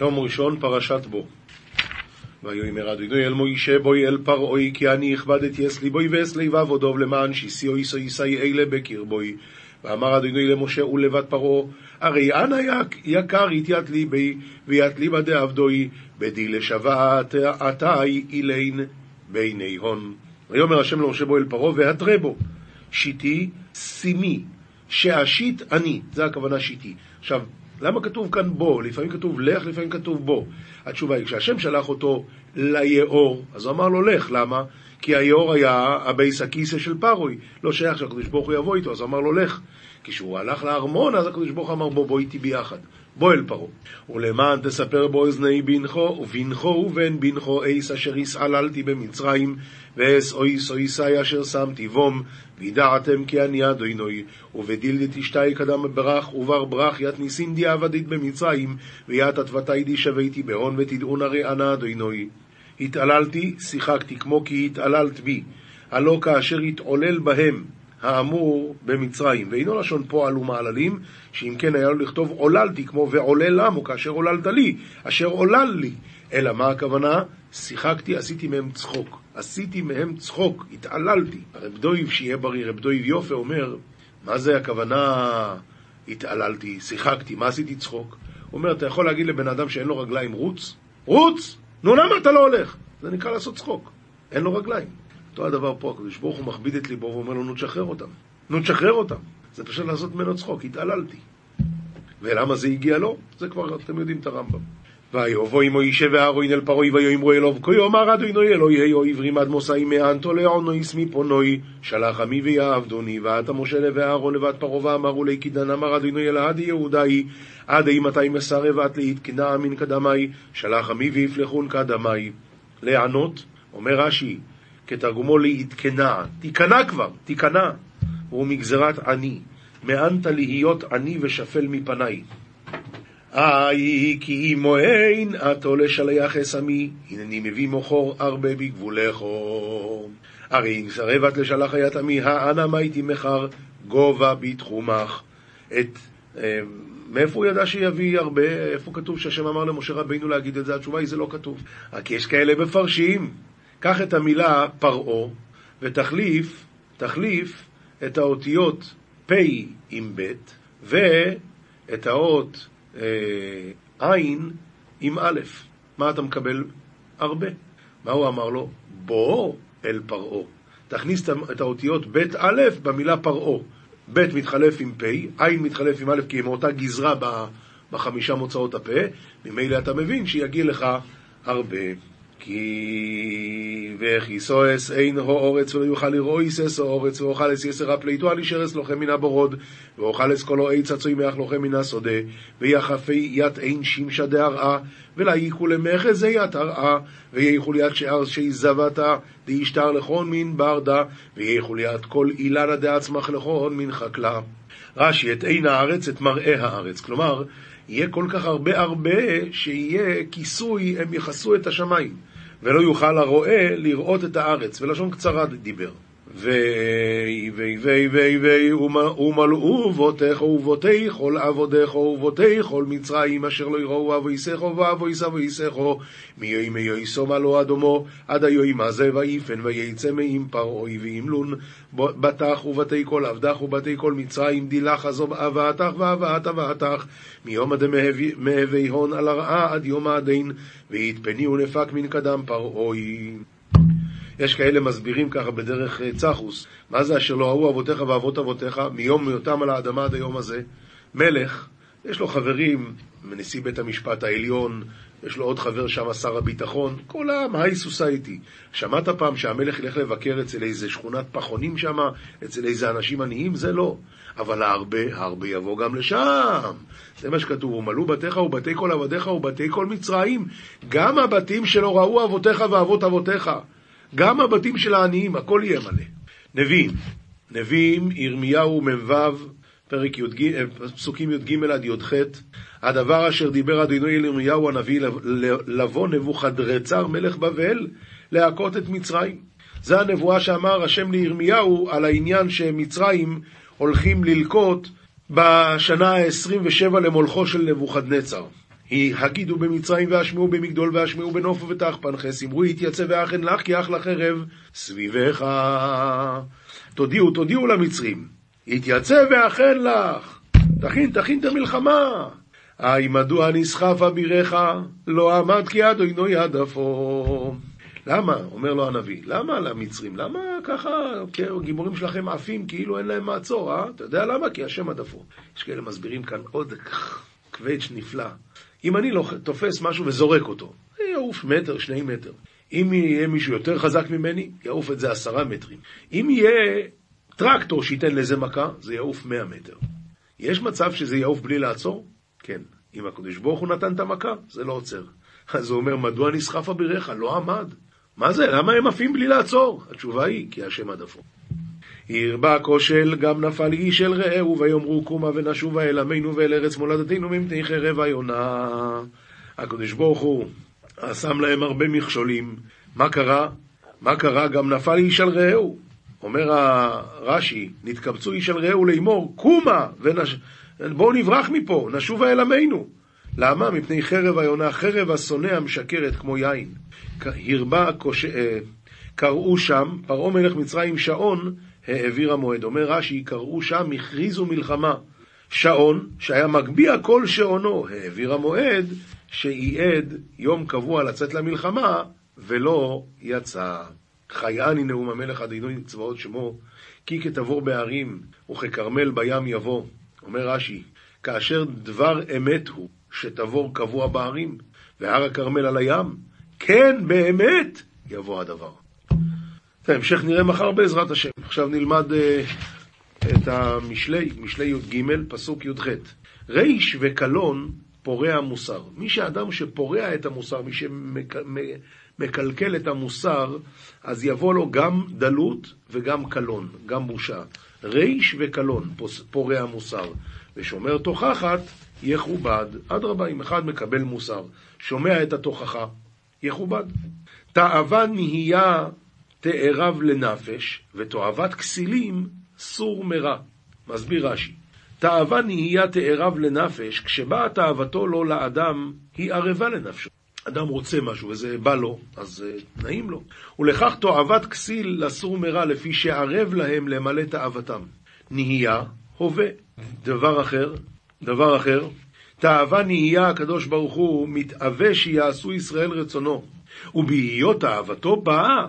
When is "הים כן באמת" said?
405.76-407.82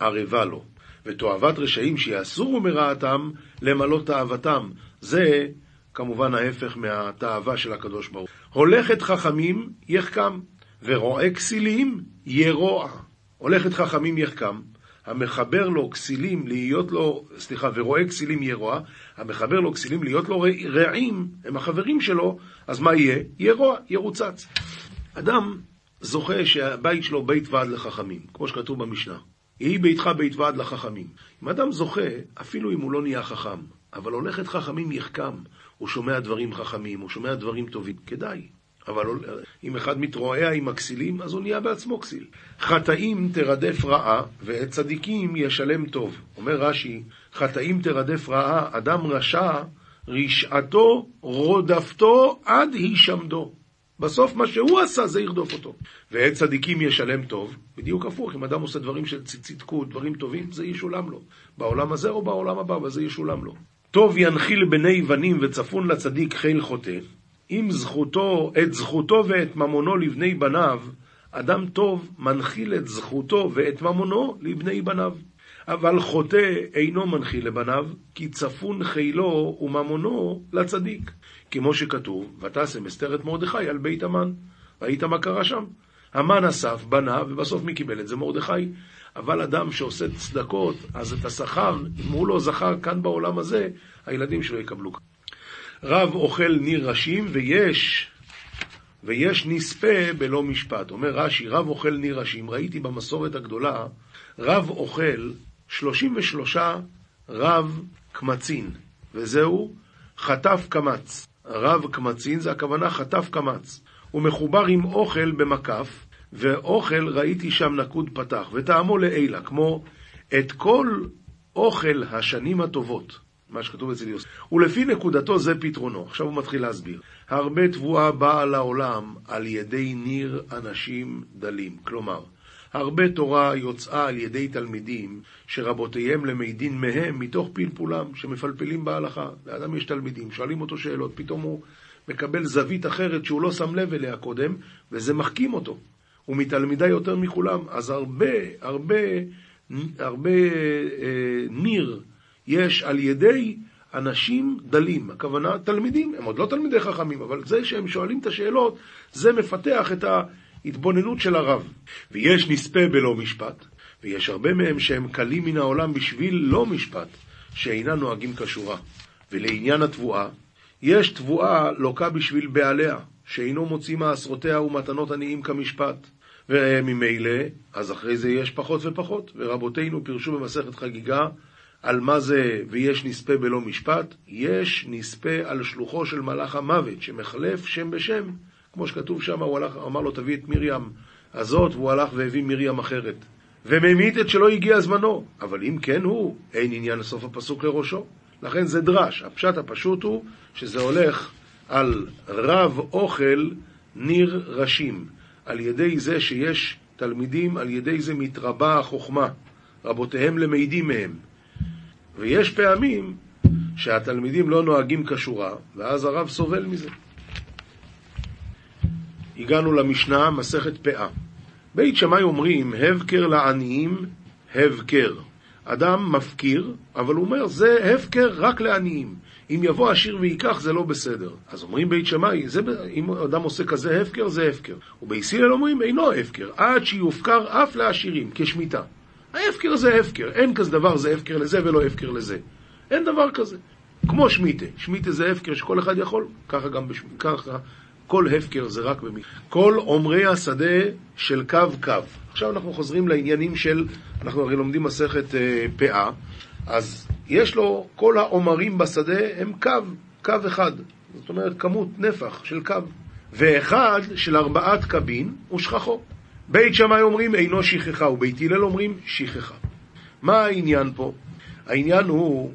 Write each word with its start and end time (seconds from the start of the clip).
ערבה 0.00 0.44
לו, 0.44 0.64
ותועבת 1.06 1.58
רשעים 1.58 1.96
שיאסורו 1.96 2.60
מרעתם 2.60 3.30
למלא 3.62 4.02
תאוותם. 4.06 4.70
זה 5.00 5.48
כמובן 5.94 6.34
ההפך 6.34 6.76
מהתאווה 6.76 7.56
של 7.56 7.72
הקדוש 7.72 8.08
ברוך 8.08 8.30
הוא. 8.30 8.60
הולכת 8.60 9.02
חכמים 9.02 9.72
יחכם, 9.88 10.40
ורועה 10.82 11.30
כסילים 11.30 12.00
ירוע. 12.26 12.90
הולכת 13.38 13.72
חכמים 13.72 14.18
יחכם, 14.18 14.60
המחבר 15.06 15.68
לו 15.68 15.90
כסילים 15.90 16.48
להיות 16.48 16.92
לו, 16.92 17.24
סליחה, 17.38 17.70
ורואה 17.74 18.04
כסילים 18.08 18.42
ירוע, 18.42 18.80
המחבר 19.16 19.60
לו 19.60 19.72
כסילים 19.72 20.02
להיות 20.02 20.28
לו 20.28 20.44
רעים, 20.68 21.28
הם 21.44 21.56
החברים 21.56 22.00
שלו, 22.00 22.38
אז 22.66 22.80
מה 22.80 22.94
יהיה? 22.94 23.22
ירוע, 23.38 23.76
ירוצץ. 23.90 24.46
אדם 25.14 25.60
זוכה 26.00 26.44
שהבית 26.44 27.04
שלו 27.04 27.26
בית 27.26 27.48
ועד 27.48 27.68
לחכמים, 27.68 28.20
כמו 28.34 28.48
שכתוב 28.48 28.78
במשנה. 28.78 29.18
יהי 29.60 29.78
ביתך 29.78 30.10
בית 30.16 30.36
ועד 30.36 30.56
לחכמים. 30.56 31.06
אם 31.42 31.48
אדם 31.48 31.72
זוכה, 31.72 32.10
אפילו 32.40 32.72
אם 32.72 32.80
הוא 32.80 32.92
לא 32.92 33.02
נהיה 33.02 33.22
חכם, 33.22 33.58
אבל 33.94 34.12
הולכת 34.12 34.46
חכמים 34.46 34.92
יחכם, 34.92 35.34
הוא 35.78 35.88
שומע 35.88 36.20
דברים 36.20 36.54
חכמים, 36.54 37.00
הוא 37.00 37.08
שומע 37.08 37.34
דברים 37.34 37.66
טובים, 37.66 37.96
כדאי. 38.06 38.42
אבל 38.88 39.06
אם 39.64 39.76
אחד 39.76 40.00
מתרועע 40.00 40.52
עם 40.52 40.68
הכסילים, 40.68 41.22
אז 41.22 41.32
הוא 41.32 41.42
נהיה 41.42 41.60
בעצמו 41.60 42.00
כסיל. 42.00 42.24
חטאים 42.60 43.30
תרדף 43.32 43.84
רעה, 43.84 44.22
ואת 44.42 44.70
צדיקים 44.70 45.36
ישלם 45.36 45.86
טוב. 45.86 46.16
אומר 46.36 46.56
רש"י, 46.56 47.02
חטאים 47.34 47.82
תרדף 47.82 48.28
רעה, 48.28 48.68
אדם 48.78 49.06
רשע, 49.06 49.62
רשעתו 50.08 51.08
רודפתו 51.20 52.40
עד 52.44 52.74
הישמדו. 52.74 53.52
בסוף 54.00 54.36
מה 54.36 54.46
שהוא 54.46 54.80
עשה 54.80 55.06
זה 55.06 55.20
ירדוף 55.20 55.52
אותו. 55.52 55.74
ועת 56.12 56.32
צדיקים 56.32 56.80
ישלם 56.80 57.24
טוב, 57.24 57.56
בדיוק 57.76 58.06
הפוך, 58.06 58.34
אם 58.34 58.44
אדם 58.44 58.60
עושה 58.60 58.78
דברים 58.78 59.06
של 59.06 59.24
צדקות, 59.24 59.88
דברים 59.88 60.14
טובים, 60.14 60.52
זה 60.52 60.66
ישולם 60.66 61.10
לו. 61.10 61.20
בעולם 61.58 61.92
הזה 61.92 62.10
או 62.10 62.22
בעולם 62.22 62.58
הבא, 62.58 62.74
וזה 62.74 63.02
ישולם 63.02 63.44
לו. 63.44 63.54
טוב 63.90 64.18
ינחיל 64.18 64.64
בני 64.64 65.02
בנים 65.02 65.38
וצפון 65.42 65.88
לצדיק 65.88 66.34
חיל 66.34 66.60
חוטא, 66.60 66.98
אם 67.50 67.68
זכותו, 67.70 68.52
את 68.62 68.74
זכותו 68.74 69.24
ואת 69.28 69.56
ממונו 69.56 69.96
לבני 69.96 70.34
בניו, 70.34 70.80
אדם 71.30 71.66
טוב 71.66 72.08
מנחיל 72.18 72.74
את 72.74 72.88
זכותו 72.88 73.50
ואת 73.54 73.82
ממונו 73.82 74.38
לבני 74.40 74.82
בניו. 74.82 75.12
אבל 75.68 76.00
חוטא 76.00 76.54
אינו 76.74 77.06
מנחיל 77.06 77.46
לבניו, 77.46 77.86
כי 78.14 78.28
צפון 78.28 78.84
חילו 78.84 79.58
וממונו 79.60 80.42
לצדיק. 80.52 81.10
כמו 81.50 81.74
שכתוב, 81.74 82.40
ותשם 82.40 82.86
אסתר 82.86 83.14
את 83.14 83.24
מרדכי 83.24 83.68
על 83.68 83.78
בית 83.78 84.02
המן. 84.02 84.32
ראית 84.82 85.04
מה 85.04 85.18
קרה 85.18 85.44
שם? 85.44 85.64
המן 86.14 86.44
אסף, 86.44 86.84
בנה, 86.84 87.22
ובסוף 87.22 87.62
מי 87.62 87.74
קיבל 87.74 88.00
את 88.00 88.08
זה? 88.08 88.16
מרדכי. 88.16 88.68
אבל 89.16 89.42
אדם 89.42 89.72
שעושה 89.72 90.04
צדקות, 90.16 90.76
אז 90.94 91.12
את 91.12 91.24
השכר, 91.24 91.76
אם 92.06 92.12
הוא 92.12 92.26
לא 92.26 92.40
זכר 92.40 92.80
כאן 92.80 93.02
בעולם 93.02 93.38
הזה, 93.38 93.68
הילדים 94.06 94.42
שלו 94.42 94.58
יקבלו. 94.60 94.92
רב 95.82 96.14
אוכל 96.14 96.58
ניר 96.60 96.88
ראשים, 96.88 97.26
ויש, 97.32 98.10
ויש 99.04 99.46
נספה 99.46 100.12
בלא 100.18 100.42
משפט. 100.42 100.90
אומר 100.90 101.10
רש"י, 101.10 101.48
רב 101.48 101.68
אוכל 101.68 101.96
ניר 101.96 102.18
ראשים. 102.18 102.50
ראיתי 102.50 102.80
במסורת 102.80 103.34
הגדולה, 103.34 103.86
רב 104.38 104.70
אוכל 104.70 105.30
33 105.68 106.56
רב 107.28 107.82
קמצין, 108.12 108.70
וזהו 109.14 109.74
חטף 110.18 110.66
קמץ. 110.68 111.29
רב 111.44 111.86
קמצין 111.90 112.40
זה 112.40 112.50
הכוונה 112.50 112.90
חטף 112.90 113.28
קמץ. 113.30 113.80
הוא 114.10 114.22
מחובר 114.22 114.66
עם 114.66 114.84
אוכל 114.84 115.30
במקף, 115.30 116.06
ואוכל 116.32 117.08
ראיתי 117.08 117.50
שם 117.50 117.74
נקוד 117.74 118.10
פתח, 118.14 118.50
וטעמו 118.52 118.98
לעילה, 118.98 119.40
כמו 119.40 119.84
את 120.38 120.52
כל 120.52 121.04
אוכל 121.56 122.02
השנים 122.10 122.60
הטובות. 122.60 123.18
מה 123.48 123.62
שכתוב 123.62 123.90
אצל 123.90 124.08
יוסף. 124.08 124.28
ולפי 124.52 124.84
נקודתו 124.84 125.38
זה 125.38 125.54
פתרונו. 125.60 126.02
עכשיו 126.02 126.26
הוא 126.26 126.36
מתחיל 126.36 126.62
להסביר. 126.62 127.00
הרבה 127.28 127.68
תבואה 127.68 128.12
באה 128.12 128.44
לעולם 128.44 129.14
על 129.28 129.46
ידי 129.46 129.94
ניר 129.94 130.42
אנשים 130.52 131.24
דלים. 131.34 131.76
כלומר, 131.84 132.20
הרבה 132.72 133.08
תורה 133.08 133.56
יוצאה 133.56 134.06
על 134.08 134.18
ידי 134.18 134.48
תלמידים 134.48 135.20
שרבותיהם 135.46 136.24
למי 136.24 136.52
דין 136.52 136.78
מהם 136.78 137.18
מתוך 137.18 137.50
פלפולם, 137.52 138.14
שמפלפלים 138.14 138.84
בהלכה. 138.84 139.30
לאדם 139.46 139.76
יש 139.76 139.84
תלמידים, 139.84 140.30
שואלים 140.30 140.60
אותו 140.60 140.78
שאלות, 140.78 141.12
פתאום 141.14 141.42
הוא 141.42 141.62
מקבל 142.08 142.44
זווית 142.44 142.86
אחרת 142.86 143.24
שהוא 143.24 143.42
לא 143.42 143.52
שם 143.52 143.74
לב 143.74 143.94
אליה 143.94 144.16
קודם, 144.16 144.56
וזה 144.92 145.14
מחכים 145.14 145.54
אותו. 145.54 145.78
הוא 146.24 146.36
מתלמידי 146.36 146.88
יותר 146.88 147.16
מכולם. 147.16 147.60
אז 147.68 147.90
הרבה, 147.90 148.26
הרבה, 148.60 148.96
הרבה 149.98 150.30
אה, 150.30 151.46
ניר 151.50 152.00
יש 152.46 152.82
על 152.82 152.98
ידי 152.98 153.56
אנשים 153.94 154.58
דלים, 154.64 155.10
הכוונה 155.10 155.58
תלמידים, 155.58 156.14
הם 156.18 156.24
עוד 156.24 156.38
לא 156.38 156.46
תלמידי 156.46 156.80
חכמים, 156.80 157.22
אבל 157.22 157.44
זה 157.44 157.64
שהם 157.64 157.88
שואלים 157.88 158.18
את 158.20 158.26
השאלות, 158.26 158.78
זה 159.12 159.32
מפתח 159.32 159.92
את 159.92 160.04
ההתבוננות 160.64 161.20
של 161.20 161.36
הרב. 161.36 161.68
ויש 162.10 162.48
נספה 162.48 162.88
בלא 162.92 163.14
משפט, 163.14 163.64
ויש 164.02 164.28
הרבה 164.28 164.54
מהם 164.54 164.80
שהם 164.80 165.08
קלים 165.08 165.44
מן 165.44 165.56
העולם 165.56 165.92
בשביל 165.92 166.34
לא 166.34 166.66
משפט, 166.66 167.08
שאינם 167.54 167.98
נוהגים 167.98 168.36
כשורה. 168.36 168.76
ולעניין 169.32 169.82
התבואה, 169.82 170.28
יש 170.82 171.08
תבואה 171.10 171.72
לוקה 171.72 172.10
בשביל 172.10 172.46
בעליה, 172.46 172.98
שאינו 173.26 173.66
מוציא 173.66 173.96
מעשרותיה 173.96 174.60
ומתנות 174.60 175.10
עניים 175.10 175.42
כמשפט. 175.42 175.96
וממילא, 176.48 177.40
אז 177.74 177.92
אחרי 177.92 178.16
זה 178.16 178.30
יש 178.30 178.50
פחות 178.50 178.86
ופחות. 178.86 179.32
ורבותינו 179.36 180.04
פירשו 180.04 180.38
במסכת 180.38 180.74
חגיגה 180.74 181.28
על 181.82 182.00
מה 182.00 182.20
זה 182.20 182.62
ויש 182.70 183.04
נספה 183.04 183.36
בלא 183.36 183.60
משפט, 183.60 184.14
יש 184.28 184.86
נספה 184.88 185.36
על 185.44 185.62
שלוחו 185.62 186.06
של 186.06 186.20
מלאך 186.20 186.56
המוות, 186.56 187.02
שמחלף 187.02 187.66
שם 187.66 187.90
בשם, 187.90 188.30
כמו 188.72 188.86
שכתוב 188.86 189.22
שם, 189.22 189.42
הוא 189.42 189.56
הלך, 189.56 189.76
אמר 189.86 190.00
לו 190.00 190.10
תביא 190.10 190.36
את 190.36 190.48
מרים 190.48 190.82
הזאת, 191.34 191.74
והוא 191.74 191.90
הלך 191.90 192.08
והביא 192.14 192.42
מרים 192.42 192.78
אחרת. 192.78 193.16
וממית 193.66 194.18
את 194.18 194.28
שלא 194.28 194.48
הגיע 194.48 194.80
זמנו, 194.80 195.24
אבל 195.40 195.62
אם 195.62 195.78
כן 195.78 196.02
הוא, 196.02 196.36
אין 196.54 196.72
עניין 196.72 197.02
סוף 197.02 197.24
הפסוק 197.24 197.64
לראשו. 197.64 198.06
לכן 198.42 198.66
זה 198.66 198.80
דרש. 198.80 199.22
הפשט 199.22 199.56
הפשוט 199.56 200.02
הוא 200.02 200.24
שזה 200.54 200.80
הולך 200.80 201.30
על 201.68 202.06
רב 202.28 202.78
אוכל 202.78 203.50
ניר 203.96 204.44
ראשים. 204.48 205.06
על 205.46 205.60
ידי 205.60 205.98
זה 205.98 206.20
שיש 206.20 206.78
תלמידים, 206.96 207.56
על 207.56 207.70
ידי 207.70 208.00
זה 208.00 208.14
מתרבה 208.14 208.78
החוכמה. 208.78 209.28
רבותיהם 209.84 210.38
למעידים 210.38 210.88
מהם. 210.88 211.14
ויש 212.18 212.50
פעמים 212.50 213.16
שהתלמידים 213.76 214.50
לא 214.50 214.62
נוהגים 214.62 215.06
כשורה, 215.06 215.54
ואז 215.76 216.04
הרב 216.04 216.28
סובל 216.28 216.66
מזה. 216.66 216.88
הגענו 219.40 219.72
למשנה, 219.72 220.30
מסכת 220.30 220.76
פאה. 220.76 221.08
בית 221.74 221.96
שמאי 221.96 222.22
אומרים, 222.22 222.74
הבקר 222.74 223.26
לעניים, 223.26 224.06
הבקר. 224.54 225.14
אדם 225.64 226.12
מפקיר, 226.12 226.72
אבל 226.96 227.14
הוא 227.14 227.24
אומר, 227.24 227.46
זה 227.46 227.94
הפקר 227.94 228.30
רק 228.36 228.60
לעניים. 228.60 229.14
אם 229.50 229.60
יבוא 229.62 229.90
עשיר 229.90 230.16
וייקח, 230.20 230.60
זה 230.60 230.72
לא 230.72 230.82
בסדר. 230.82 231.30
אז 231.48 231.62
אומרים 231.62 231.88
בית 231.88 232.06
שמאי, 232.06 232.46
אם 232.94 233.10
אדם 233.10 233.42
עושה 233.42 233.64
כזה 233.64 234.00
הפקר, 234.00 234.28
זה 234.28 234.48
הפקר. 234.48 234.74
ובית 235.02 235.24
הלל 235.32 235.52
אומרים, 235.52 235.82
אינו 235.82 236.12
הפקר, 236.12 236.50
עד 236.56 236.84
שיופקר 236.84 237.44
אף 237.48 237.76
לעשירים, 237.76 238.30
כשמיטה. 238.34 238.82
ההפקר 239.34 239.76
זה 239.76 240.00
הפקר, 240.00 240.30
אין 240.34 240.54
כזה 240.54 240.70
דבר 240.70 240.96
זה 240.96 241.14
הפקר 241.14 241.38
לזה 241.38 241.64
ולא 241.64 241.82
הפקר 241.82 242.10
לזה. 242.10 242.38
אין 242.90 243.04
דבר 243.04 243.30
כזה. 243.34 243.56
כמו 244.08 244.30
שמיטה, 244.30 244.66
שמיטה 244.76 245.12
זה 245.12 245.30
הפקר 245.30 245.54
שכל 245.54 245.78
אחד 245.78 245.98
יכול, 245.98 246.26
ככה 246.48 246.68
גם 246.68 246.88
בשמיטה, 246.88 247.16
ככה 247.18 247.58
כל 248.10 248.28
הפקר 248.28 248.68
זה 248.68 248.80
רק 248.80 249.02
במי. 249.02 249.20
כל 249.48 249.74
עומרי 249.78 250.26
השדה 250.26 250.80
של 251.16 251.44
קו 251.48 251.58
קו. 251.82 251.92
עכשיו 252.32 252.50
אנחנו 252.50 252.72
חוזרים 252.72 253.08
לעניינים 253.08 253.56
של, 253.56 253.86
אנחנו 254.22 254.42
הרי 254.42 254.56
לומדים 254.56 254.82
מסכת 254.82 255.34
אה, 255.34 255.66
פאה, 255.76 256.10
אז 256.66 257.08
יש 257.28 257.54
לו, 257.54 257.86
כל 257.96 258.18
העומרים 258.18 258.78
בשדה 258.78 259.18
הם 259.36 259.52
קו, 259.62 259.70
קו 260.22 260.34
אחד. 260.46 260.72
זאת 261.20 261.28
אומרת, 261.28 261.52
כמות, 261.58 261.88
נפח 261.98 262.44
של 262.44 262.60
קו. 262.64 262.74
ואחד 263.32 264.00
של 264.14 264.36
ארבעת 264.36 264.84
קבין 264.84 265.34
הוא 265.48 265.58
שכחו. 265.58 266.00
בית 266.48 266.74
שמאי 266.74 267.02
אומרים 267.02 267.34
אינו 267.34 267.62
שכחה, 267.62 268.08
ובית 268.08 268.40
הלל 268.40 268.64
אומרים 268.64 268.98
שכחה. 269.06 269.54
מה 270.22 270.44
העניין 270.44 270.92
פה? 270.96 271.12
העניין 271.66 272.04
הוא, 272.04 272.52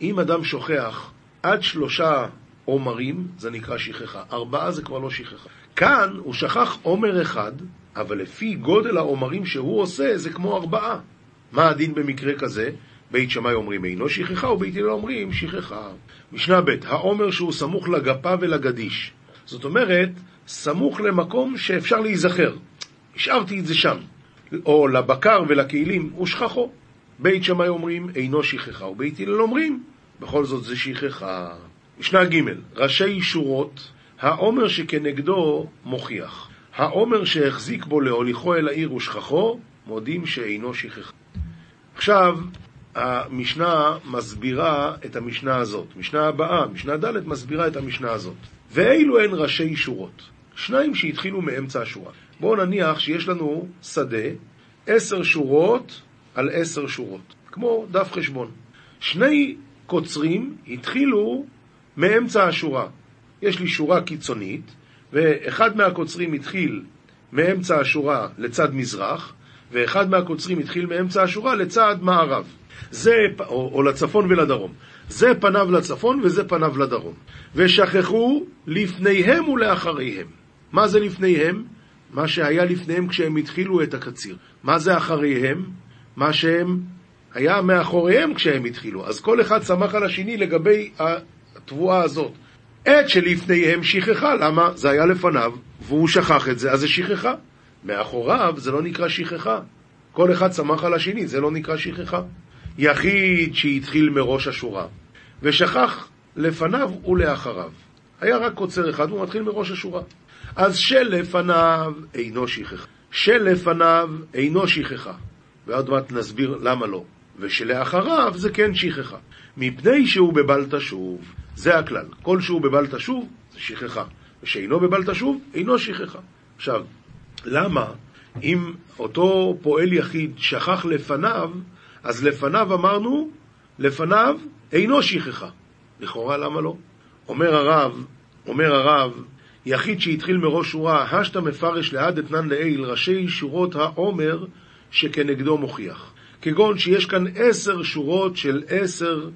אם 0.00 0.20
אדם 0.20 0.44
שוכח 0.44 1.10
עד 1.42 1.62
שלושה 1.62 2.26
עומרים, 2.68 3.26
זה 3.38 3.50
נקרא 3.50 3.78
שכחה. 3.78 4.22
ארבעה 4.32 4.70
זה 4.70 4.82
כבר 4.82 4.98
לא 4.98 5.10
שכחה. 5.10 5.48
כאן 5.76 6.10
הוא 6.18 6.34
שכח 6.34 6.78
עומר 6.82 7.22
אחד, 7.22 7.52
אבל 7.96 8.18
לפי 8.18 8.54
גודל 8.54 8.96
העומרים 8.96 9.46
שהוא 9.46 9.80
עושה, 9.80 10.18
זה 10.18 10.30
כמו 10.30 10.56
ארבעה. 10.56 10.98
מה 11.52 11.68
הדין 11.68 11.94
במקרה 11.94 12.34
כזה? 12.34 12.70
בית 13.10 13.30
שמאי 13.30 13.54
אומרים 13.54 13.84
אינו 13.84 14.08
שכחה, 14.08 14.48
ובית 14.48 14.76
הלל 14.76 14.90
אומרים 14.90 15.32
שכחה. 15.32 15.88
משנה 16.32 16.60
ב', 16.60 16.70
העומר 16.86 17.30
שהוא 17.30 17.52
סמוך 17.52 17.88
לגפה 17.88 18.34
ולגדיש. 18.40 19.12
זאת 19.46 19.64
אומרת, 19.64 20.10
סמוך 20.48 21.00
למקום 21.00 21.56
שאפשר 21.56 22.00
להיזכר. 22.00 22.56
השארתי 23.16 23.60
את 23.60 23.66
זה 23.66 23.74
שם. 23.74 23.96
או 24.66 24.88
לבקר 24.88 25.42
ולכלים, 25.48 26.10
הוא 26.14 26.26
שכחו. 26.26 26.70
בית 27.18 27.44
שמאי 27.44 27.68
אומרים 27.68 28.10
אינו 28.14 28.42
שכחה, 28.42 28.86
ובית 28.86 29.20
הלל 29.20 29.40
אומרים, 29.40 29.82
בכל 30.20 30.44
זאת 30.44 30.64
זה 30.64 30.76
שכחה. 30.76 31.67
משנה 32.00 32.24
ג' 32.24 32.42
ראשי 32.76 33.20
שורות, 33.20 33.90
העומר 34.20 34.68
שכנגדו 34.68 35.66
מוכיח. 35.84 36.48
העומר 36.76 37.24
שהחזיק 37.24 37.84
בו 37.84 38.00
להוליכו 38.00 38.54
אל 38.54 38.68
העיר 38.68 38.94
ושכחו, 38.94 39.58
מודים 39.86 40.26
שאינו 40.26 40.74
שכחה. 40.74 41.12
עכשיו, 41.96 42.38
המשנה 42.94 43.98
מסבירה 44.04 44.96
את 45.06 45.16
המשנה 45.16 45.56
הזאת. 45.56 45.86
משנה 45.96 46.26
הבאה, 46.26 46.66
משנה 46.66 46.96
ד', 46.96 47.26
מסבירה 47.26 47.66
את 47.66 47.76
המשנה 47.76 48.10
הזאת. 48.10 48.36
ואילו 48.70 49.20
הן 49.20 49.30
ראשי 49.32 49.76
שורות. 49.76 50.22
שניים 50.56 50.94
שהתחילו 50.94 51.42
מאמצע 51.42 51.82
השורה. 51.82 52.12
בואו 52.40 52.64
נניח 52.64 52.98
שיש 52.98 53.28
לנו 53.28 53.68
שדה, 53.82 54.28
עשר 54.86 55.22
שורות 55.22 56.02
על 56.34 56.50
עשר 56.52 56.86
שורות, 56.86 57.34
כמו 57.46 57.86
דף 57.90 58.12
חשבון. 58.12 58.50
שני 59.00 59.56
קוצרים 59.86 60.56
התחילו 60.68 61.44
מאמצע 61.98 62.44
השורה. 62.44 62.86
יש 63.42 63.60
לי 63.60 63.68
שורה 63.68 64.00
קיצונית, 64.00 64.74
ואחד 65.12 65.76
מהקוצרים 65.76 66.32
התחיל 66.32 66.82
מאמצע 67.32 67.80
השורה 67.80 68.28
לצד 68.38 68.74
מזרח, 68.74 69.34
ואחד 69.72 70.10
מהקוצרים 70.10 70.58
התחיל 70.58 70.86
מאמצע 70.86 71.22
השורה 71.22 71.54
לצד 71.54 71.96
מערב. 72.00 72.46
זה, 72.90 73.16
או, 73.40 73.70
או 73.74 73.82
לצפון 73.82 74.26
ולדרום. 74.30 74.72
זה 75.08 75.34
פניו 75.40 75.70
לצפון 75.70 76.20
וזה 76.24 76.48
פניו 76.48 76.78
לדרום. 76.78 77.14
ושכחו 77.54 78.44
לפניהם 78.66 79.48
ולאחריהם. 79.48 80.26
מה 80.72 80.88
זה 80.88 81.00
לפניהם? 81.00 81.64
מה 82.10 82.28
שהיה 82.28 82.64
לפניהם 82.64 83.08
כשהם 83.08 83.36
התחילו 83.36 83.82
את 83.82 83.94
הקציר. 83.94 84.36
מה 84.62 84.78
זה 84.78 84.96
אחריהם? 84.96 85.64
מה 86.16 86.32
שהם 86.32 86.80
היה 87.34 87.62
מאחוריהם 87.62 88.34
כשהם 88.34 88.64
התחילו. 88.64 89.06
אז 89.06 89.20
כל 89.20 89.40
אחד 89.40 89.62
שמח 89.62 89.94
על 89.94 90.04
השני 90.04 90.36
לגבי 90.36 90.90
התבואה 91.68 92.02
הזאת. 92.02 92.32
עת 92.84 93.08
שלפניהם 93.08 93.82
שכחה, 93.82 94.34
למה? 94.34 94.70
זה 94.74 94.90
היה 94.90 95.06
לפניו, 95.06 95.52
והוא 95.82 96.08
שכח 96.08 96.48
את 96.48 96.58
זה, 96.58 96.72
אז 96.72 96.80
זה 96.80 96.88
שכחה. 96.88 97.34
מאחוריו 97.84 98.54
זה 98.56 98.70
לא 98.70 98.82
נקרא 98.82 99.08
שכחה. 99.08 99.60
כל 100.12 100.32
אחד 100.32 100.52
שמח 100.52 100.84
על 100.84 100.94
השני, 100.94 101.26
זה 101.26 101.40
לא 101.40 101.50
נקרא 101.50 101.76
שכחה. 101.76 102.22
יחיד 102.78 103.54
שהתחיל 103.54 104.10
מראש 104.10 104.48
השורה, 104.48 104.86
ושכח 105.42 106.08
לפניו 106.36 106.90
ולאחריו. 107.04 107.70
היה 108.20 108.36
רק 108.36 108.54
קוצר 108.54 108.90
אחד, 108.90 109.10
והוא 109.10 109.22
מתחיל 109.22 109.42
מראש 109.42 109.70
השורה. 109.70 110.02
אז 110.56 110.76
שלפניו 110.76 111.92
אינו 112.14 112.48
שכחה. 112.48 112.86
שלפניו 113.10 114.10
אינו 114.34 114.68
שכחה. 114.68 115.12
ועוד 115.66 115.90
מעט 115.90 116.12
נסביר 116.12 116.58
למה 116.62 116.86
לא. 116.86 117.04
ושלאחריו 117.38 118.32
זה 118.36 118.50
כן 118.50 118.74
שכחה. 118.74 119.16
מפני 119.56 120.06
שהוא 120.06 120.32
בבל 120.32 120.66
תשוב, 120.70 121.20
זה 121.58 121.78
הכלל. 121.78 122.06
כל 122.22 122.40
שהוא 122.40 122.60
בבל 122.60 122.86
תשוב, 122.86 123.28
זה 123.52 123.60
שכחה. 123.60 124.04
ושאינו 124.42 124.80
בבל 124.80 125.04
תשוב, 125.12 125.40
אינו 125.54 125.78
שכחה. 125.78 126.18
עכשיו, 126.56 126.84
למה 127.44 127.86
אם 128.42 128.72
אותו 128.98 129.58
פועל 129.62 129.92
יחיד 129.92 130.32
שכח 130.36 130.84
לפניו, 130.84 131.50
אז 132.04 132.24
לפניו 132.24 132.74
אמרנו, 132.74 133.30
לפניו 133.78 134.38
אינו 134.72 135.02
שכחה. 135.02 135.48
לכאורה 136.00 136.36
למה 136.36 136.60
לא? 136.60 136.76
אומר 137.28 137.54
הרב, 137.54 138.04
אומר 138.46 138.74
הרב, 138.74 139.12
יחיד 139.66 140.00
שהתחיל 140.00 140.36
מראש 140.36 140.70
שורה, 140.70 141.02
השתא 141.02 141.38
מפרש 141.38 141.92
לעד 141.92 142.18
אתנן 142.18 142.48
לעיל, 142.48 142.84
ראשי 142.84 143.28
שורות 143.28 143.74
העומר 143.74 144.44
שכנגדו 144.90 145.58
מוכיח. 145.58 146.12
כגון 146.42 146.78
שיש 146.78 147.06
כאן 147.06 147.24
עשר 147.36 147.82
שורות 147.82 148.36
של 148.36 148.62
עשר 148.68 149.28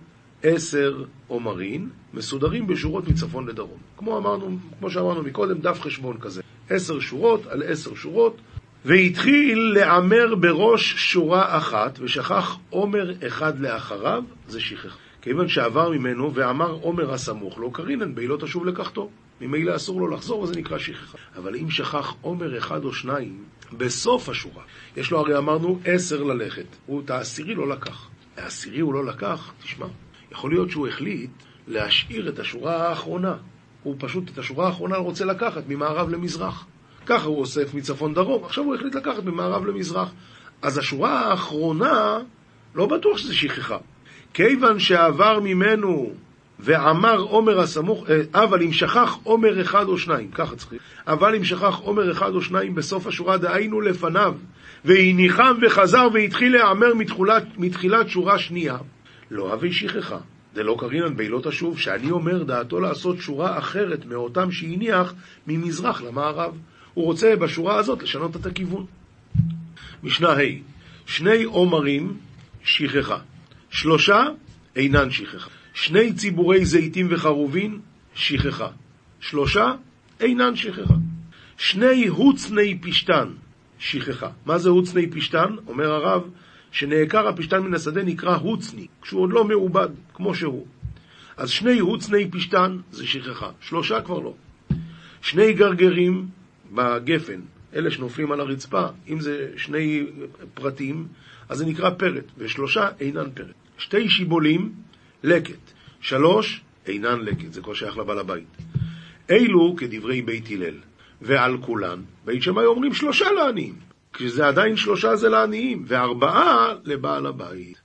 עשר 0.43 1.05
עומרין, 1.27 1.89
מסודרים 2.15 2.67
בשורות 2.67 3.09
מצפון 3.09 3.47
לדרום. 3.47 3.79
כמו, 3.97 4.19
אמרנו, 4.19 4.59
כמו 4.79 4.91
שאמרנו 4.91 5.23
מקודם, 5.23 5.59
דף 5.59 5.81
חשבון 5.81 6.17
כזה. 6.21 6.43
עשר 6.71 7.01
שורות 7.01 7.47
על 7.47 7.63
עשר 7.63 7.95
שורות, 7.95 8.37
והתחיל 8.85 9.59
לעמר 9.75 10.35
בראש 10.35 10.95
שורה 10.97 11.59
אחת, 11.59 11.99
ושכח 12.01 12.57
עומר 12.71 13.13
אחד 13.27 13.61
לאחריו, 13.61 14.25
זה 14.49 14.61
שכח. 14.61 14.97
כיוון 15.23 15.49
שעבר 15.49 15.91
ממנו 15.91 16.35
ואמר 16.35 16.71
עומר 16.71 17.13
הסמוך 17.13 17.59
לו, 17.59 17.71
קרינן 17.71 18.15
בי 18.15 18.27
לא 18.27 18.37
תשוב 18.37 18.67
לקחתו. 18.67 19.11
ממילא 19.41 19.77
אסור 19.77 20.01
לו 20.01 20.09
לחזור, 20.09 20.41
וזה 20.41 20.57
נקרא 20.57 20.79
שכחה. 20.79 21.19
אבל 21.37 21.57
אם 21.57 21.71
שכח 21.71 22.15
עומר 22.21 22.59
אחד 22.59 22.85
או 22.85 22.93
שניים, 22.93 23.45
בסוף 23.73 24.29
השורה, 24.29 24.63
יש 24.97 25.11
לו 25.11 25.19
הרי 25.19 25.39
אמרנו 25.39 25.81
עשר 25.85 26.23
ללכת, 26.23 26.65
הוא 26.87 27.03
את 27.05 27.11
העשירי 27.11 27.55
לא 27.55 27.69
לקח. 27.69 28.09
העשירי 28.37 28.81
הוא 28.81 28.95
לא 28.95 29.05
לקח, 29.05 29.53
תשמע, 29.63 29.87
יכול 30.33 30.51
להיות 30.51 30.71
שהוא 30.71 30.89
החליט 30.89 31.31
להשאיר 31.67 32.29
את 32.29 32.39
השורה 32.39 32.89
האחרונה. 32.89 33.35
הוא 33.83 33.97
פשוט 33.99 34.31
את 34.31 34.39
השורה 34.39 34.67
האחרונה 34.67 34.97
רוצה 34.97 35.25
לקחת 35.25 35.63
ממערב 35.69 36.09
למזרח. 36.09 36.67
ככה 37.07 37.27
הוא 37.27 37.39
אוסף 37.39 37.75
מצפון 37.75 38.15
דרום, 38.15 38.45
עכשיו 38.45 38.65
הוא 38.65 38.75
החליט 38.75 38.95
לקחת 38.95 39.25
ממערב 39.25 39.67
למזרח. 39.67 40.11
אז 40.63 40.79
השורה 40.79 41.21
האחרונה, 41.21 42.19
לא 42.75 42.87
בטוח 42.87 43.19
שזה 43.19 43.35
שכחה. 43.35 43.79
כיוון 44.35 44.79
שעבר 44.79 45.41
ממנו 45.41 46.13
ואמר 46.61 47.21
עומר 47.21 47.61
הסמוך, 47.61 48.11
אה, 48.11 48.45
אבל 48.45 48.63
אם 48.63 48.73
שכח 48.73 49.19
עומר 49.23 49.61
אחד 49.61 49.85
או 49.89 49.99
שניים, 49.99 50.31
ככה 50.31 50.57
צריכים, 50.57 50.79
אבל 51.07 51.35
אם 51.35 51.45
שכח 51.45 51.79
עומר 51.79 52.13
אחד 52.13 52.35
או 52.35 52.43
שניים 52.43 52.75
בסוף 52.75 53.07
השורה, 53.07 53.39
דהיינו 53.39 53.81
לפניו, 53.81 54.35
והניחם 54.85 55.55
וחזר 55.63 56.09
והתחיל 56.15 56.53
להיאמר 56.53 56.95
מתחילת, 56.95 57.45
מתחילת 57.57 58.09
שורה 58.09 58.39
שנייה, 58.39 58.77
לא 59.31 59.53
הווי 59.53 59.73
שכחה. 59.73 60.19
דלא 60.55 60.77
קרינן 60.79 61.17
בי 61.17 61.29
לא 61.29 61.41
תשוב, 61.45 61.79
שאני 61.79 62.11
אומר 62.11 62.43
דעתו 62.43 62.81
לעשות 62.81 63.19
שורה 63.19 63.59
אחרת 63.59 64.05
מאותם 64.05 64.53
שהניח 64.53 65.15
ממזרח 65.47 66.03
למערב. 66.03 66.59
הוא 66.95 67.05
רוצה 67.05 67.37
בשורה 67.37 67.77
הזאת 67.77 68.03
לשנות 68.03 68.37
את 68.37 68.47
הכיוון. 68.47 68.87
משנה 70.03 70.29
ה' 70.29 70.41
שני 71.07 71.43
עומרים 71.43 72.17
שכחה, 72.65 73.19
שלושה 73.71 74.25
אינן 74.77 75.11
שכחה. 75.11 75.51
שני 75.75 76.13
ציבורי 76.13 76.65
זיתים 76.65 77.07
וחרובין 77.11 77.81
שכחה, 78.15 78.69
שלושה 79.21 79.75
אינן 80.21 80.57
שכחה. 80.57 80.95
שני 81.57 82.07
הוצני 82.07 82.79
פשתן 82.79 83.29
שכחה. 83.79 84.29
מה 84.47 84.59
זה 84.59 84.69
הוצני 84.69 85.11
פשתן? 85.11 85.57
אומר 85.67 85.93
הרב, 85.93 86.23
שנעקר 86.73 87.29
הפשתן 87.29 87.59
מן 87.59 87.75
השדה 87.75 88.03
נקרא 88.03 88.37
הוצני, 88.37 88.87
כשהוא 89.03 89.23
עוד 89.23 89.31
לא 89.31 89.45
מעובד, 89.45 89.89
כמו 90.15 90.35
שהוא. 90.35 90.67
אז 91.37 91.51
שני 91.51 91.79
הוצני 91.79 92.31
פשתן 92.31 92.79
זה 92.91 93.07
שכחה, 93.07 93.51
שלושה 93.61 94.01
כבר 94.01 94.19
לא. 94.19 94.35
שני 95.23 95.53
גרגרים 95.53 96.29
בגפן, 96.75 97.41
אלה 97.75 97.91
שנופלים 97.91 98.33
על 98.33 98.41
הרצפה, 98.41 98.87
אם 99.09 99.21
זה 99.21 99.51
שני 99.57 100.07
פרטים, 100.55 101.07
אז 101.49 101.59
זה 101.59 101.67
נקרא 101.67 101.91
פרט, 101.91 102.25
ושלושה 102.39 102.89
אינן 103.01 103.31
פרט. 103.35 103.55
שתי 103.79 104.09
שיבולים, 104.09 104.73
לקט. 105.23 105.73
שלוש, 106.01 106.61
אינן 106.87 107.21
לקט, 107.21 107.53
זה 107.53 107.61
כבר 107.61 107.75
שייך 107.75 107.99
לבעל 107.99 108.19
הבית. 108.19 108.57
אלו 109.31 109.77
כדברי 109.77 110.23
בית 110.23 110.51
הלל, 110.51 110.75
ועל 111.23 111.59
כולן, 111.59 112.01
בית 112.25 112.43
שמאי 112.43 112.65
אומרים 112.65 112.95
שלושה 112.95 113.33
לעניים, 113.33 113.75
כשזה 114.13 114.47
עדיין 114.47 114.77
שלושה 114.77 115.17
זה 115.17 115.29
לעניים, 115.29 115.85
וארבעה 115.87 116.75
לבעל 116.85 117.27
הבית. 117.27 117.81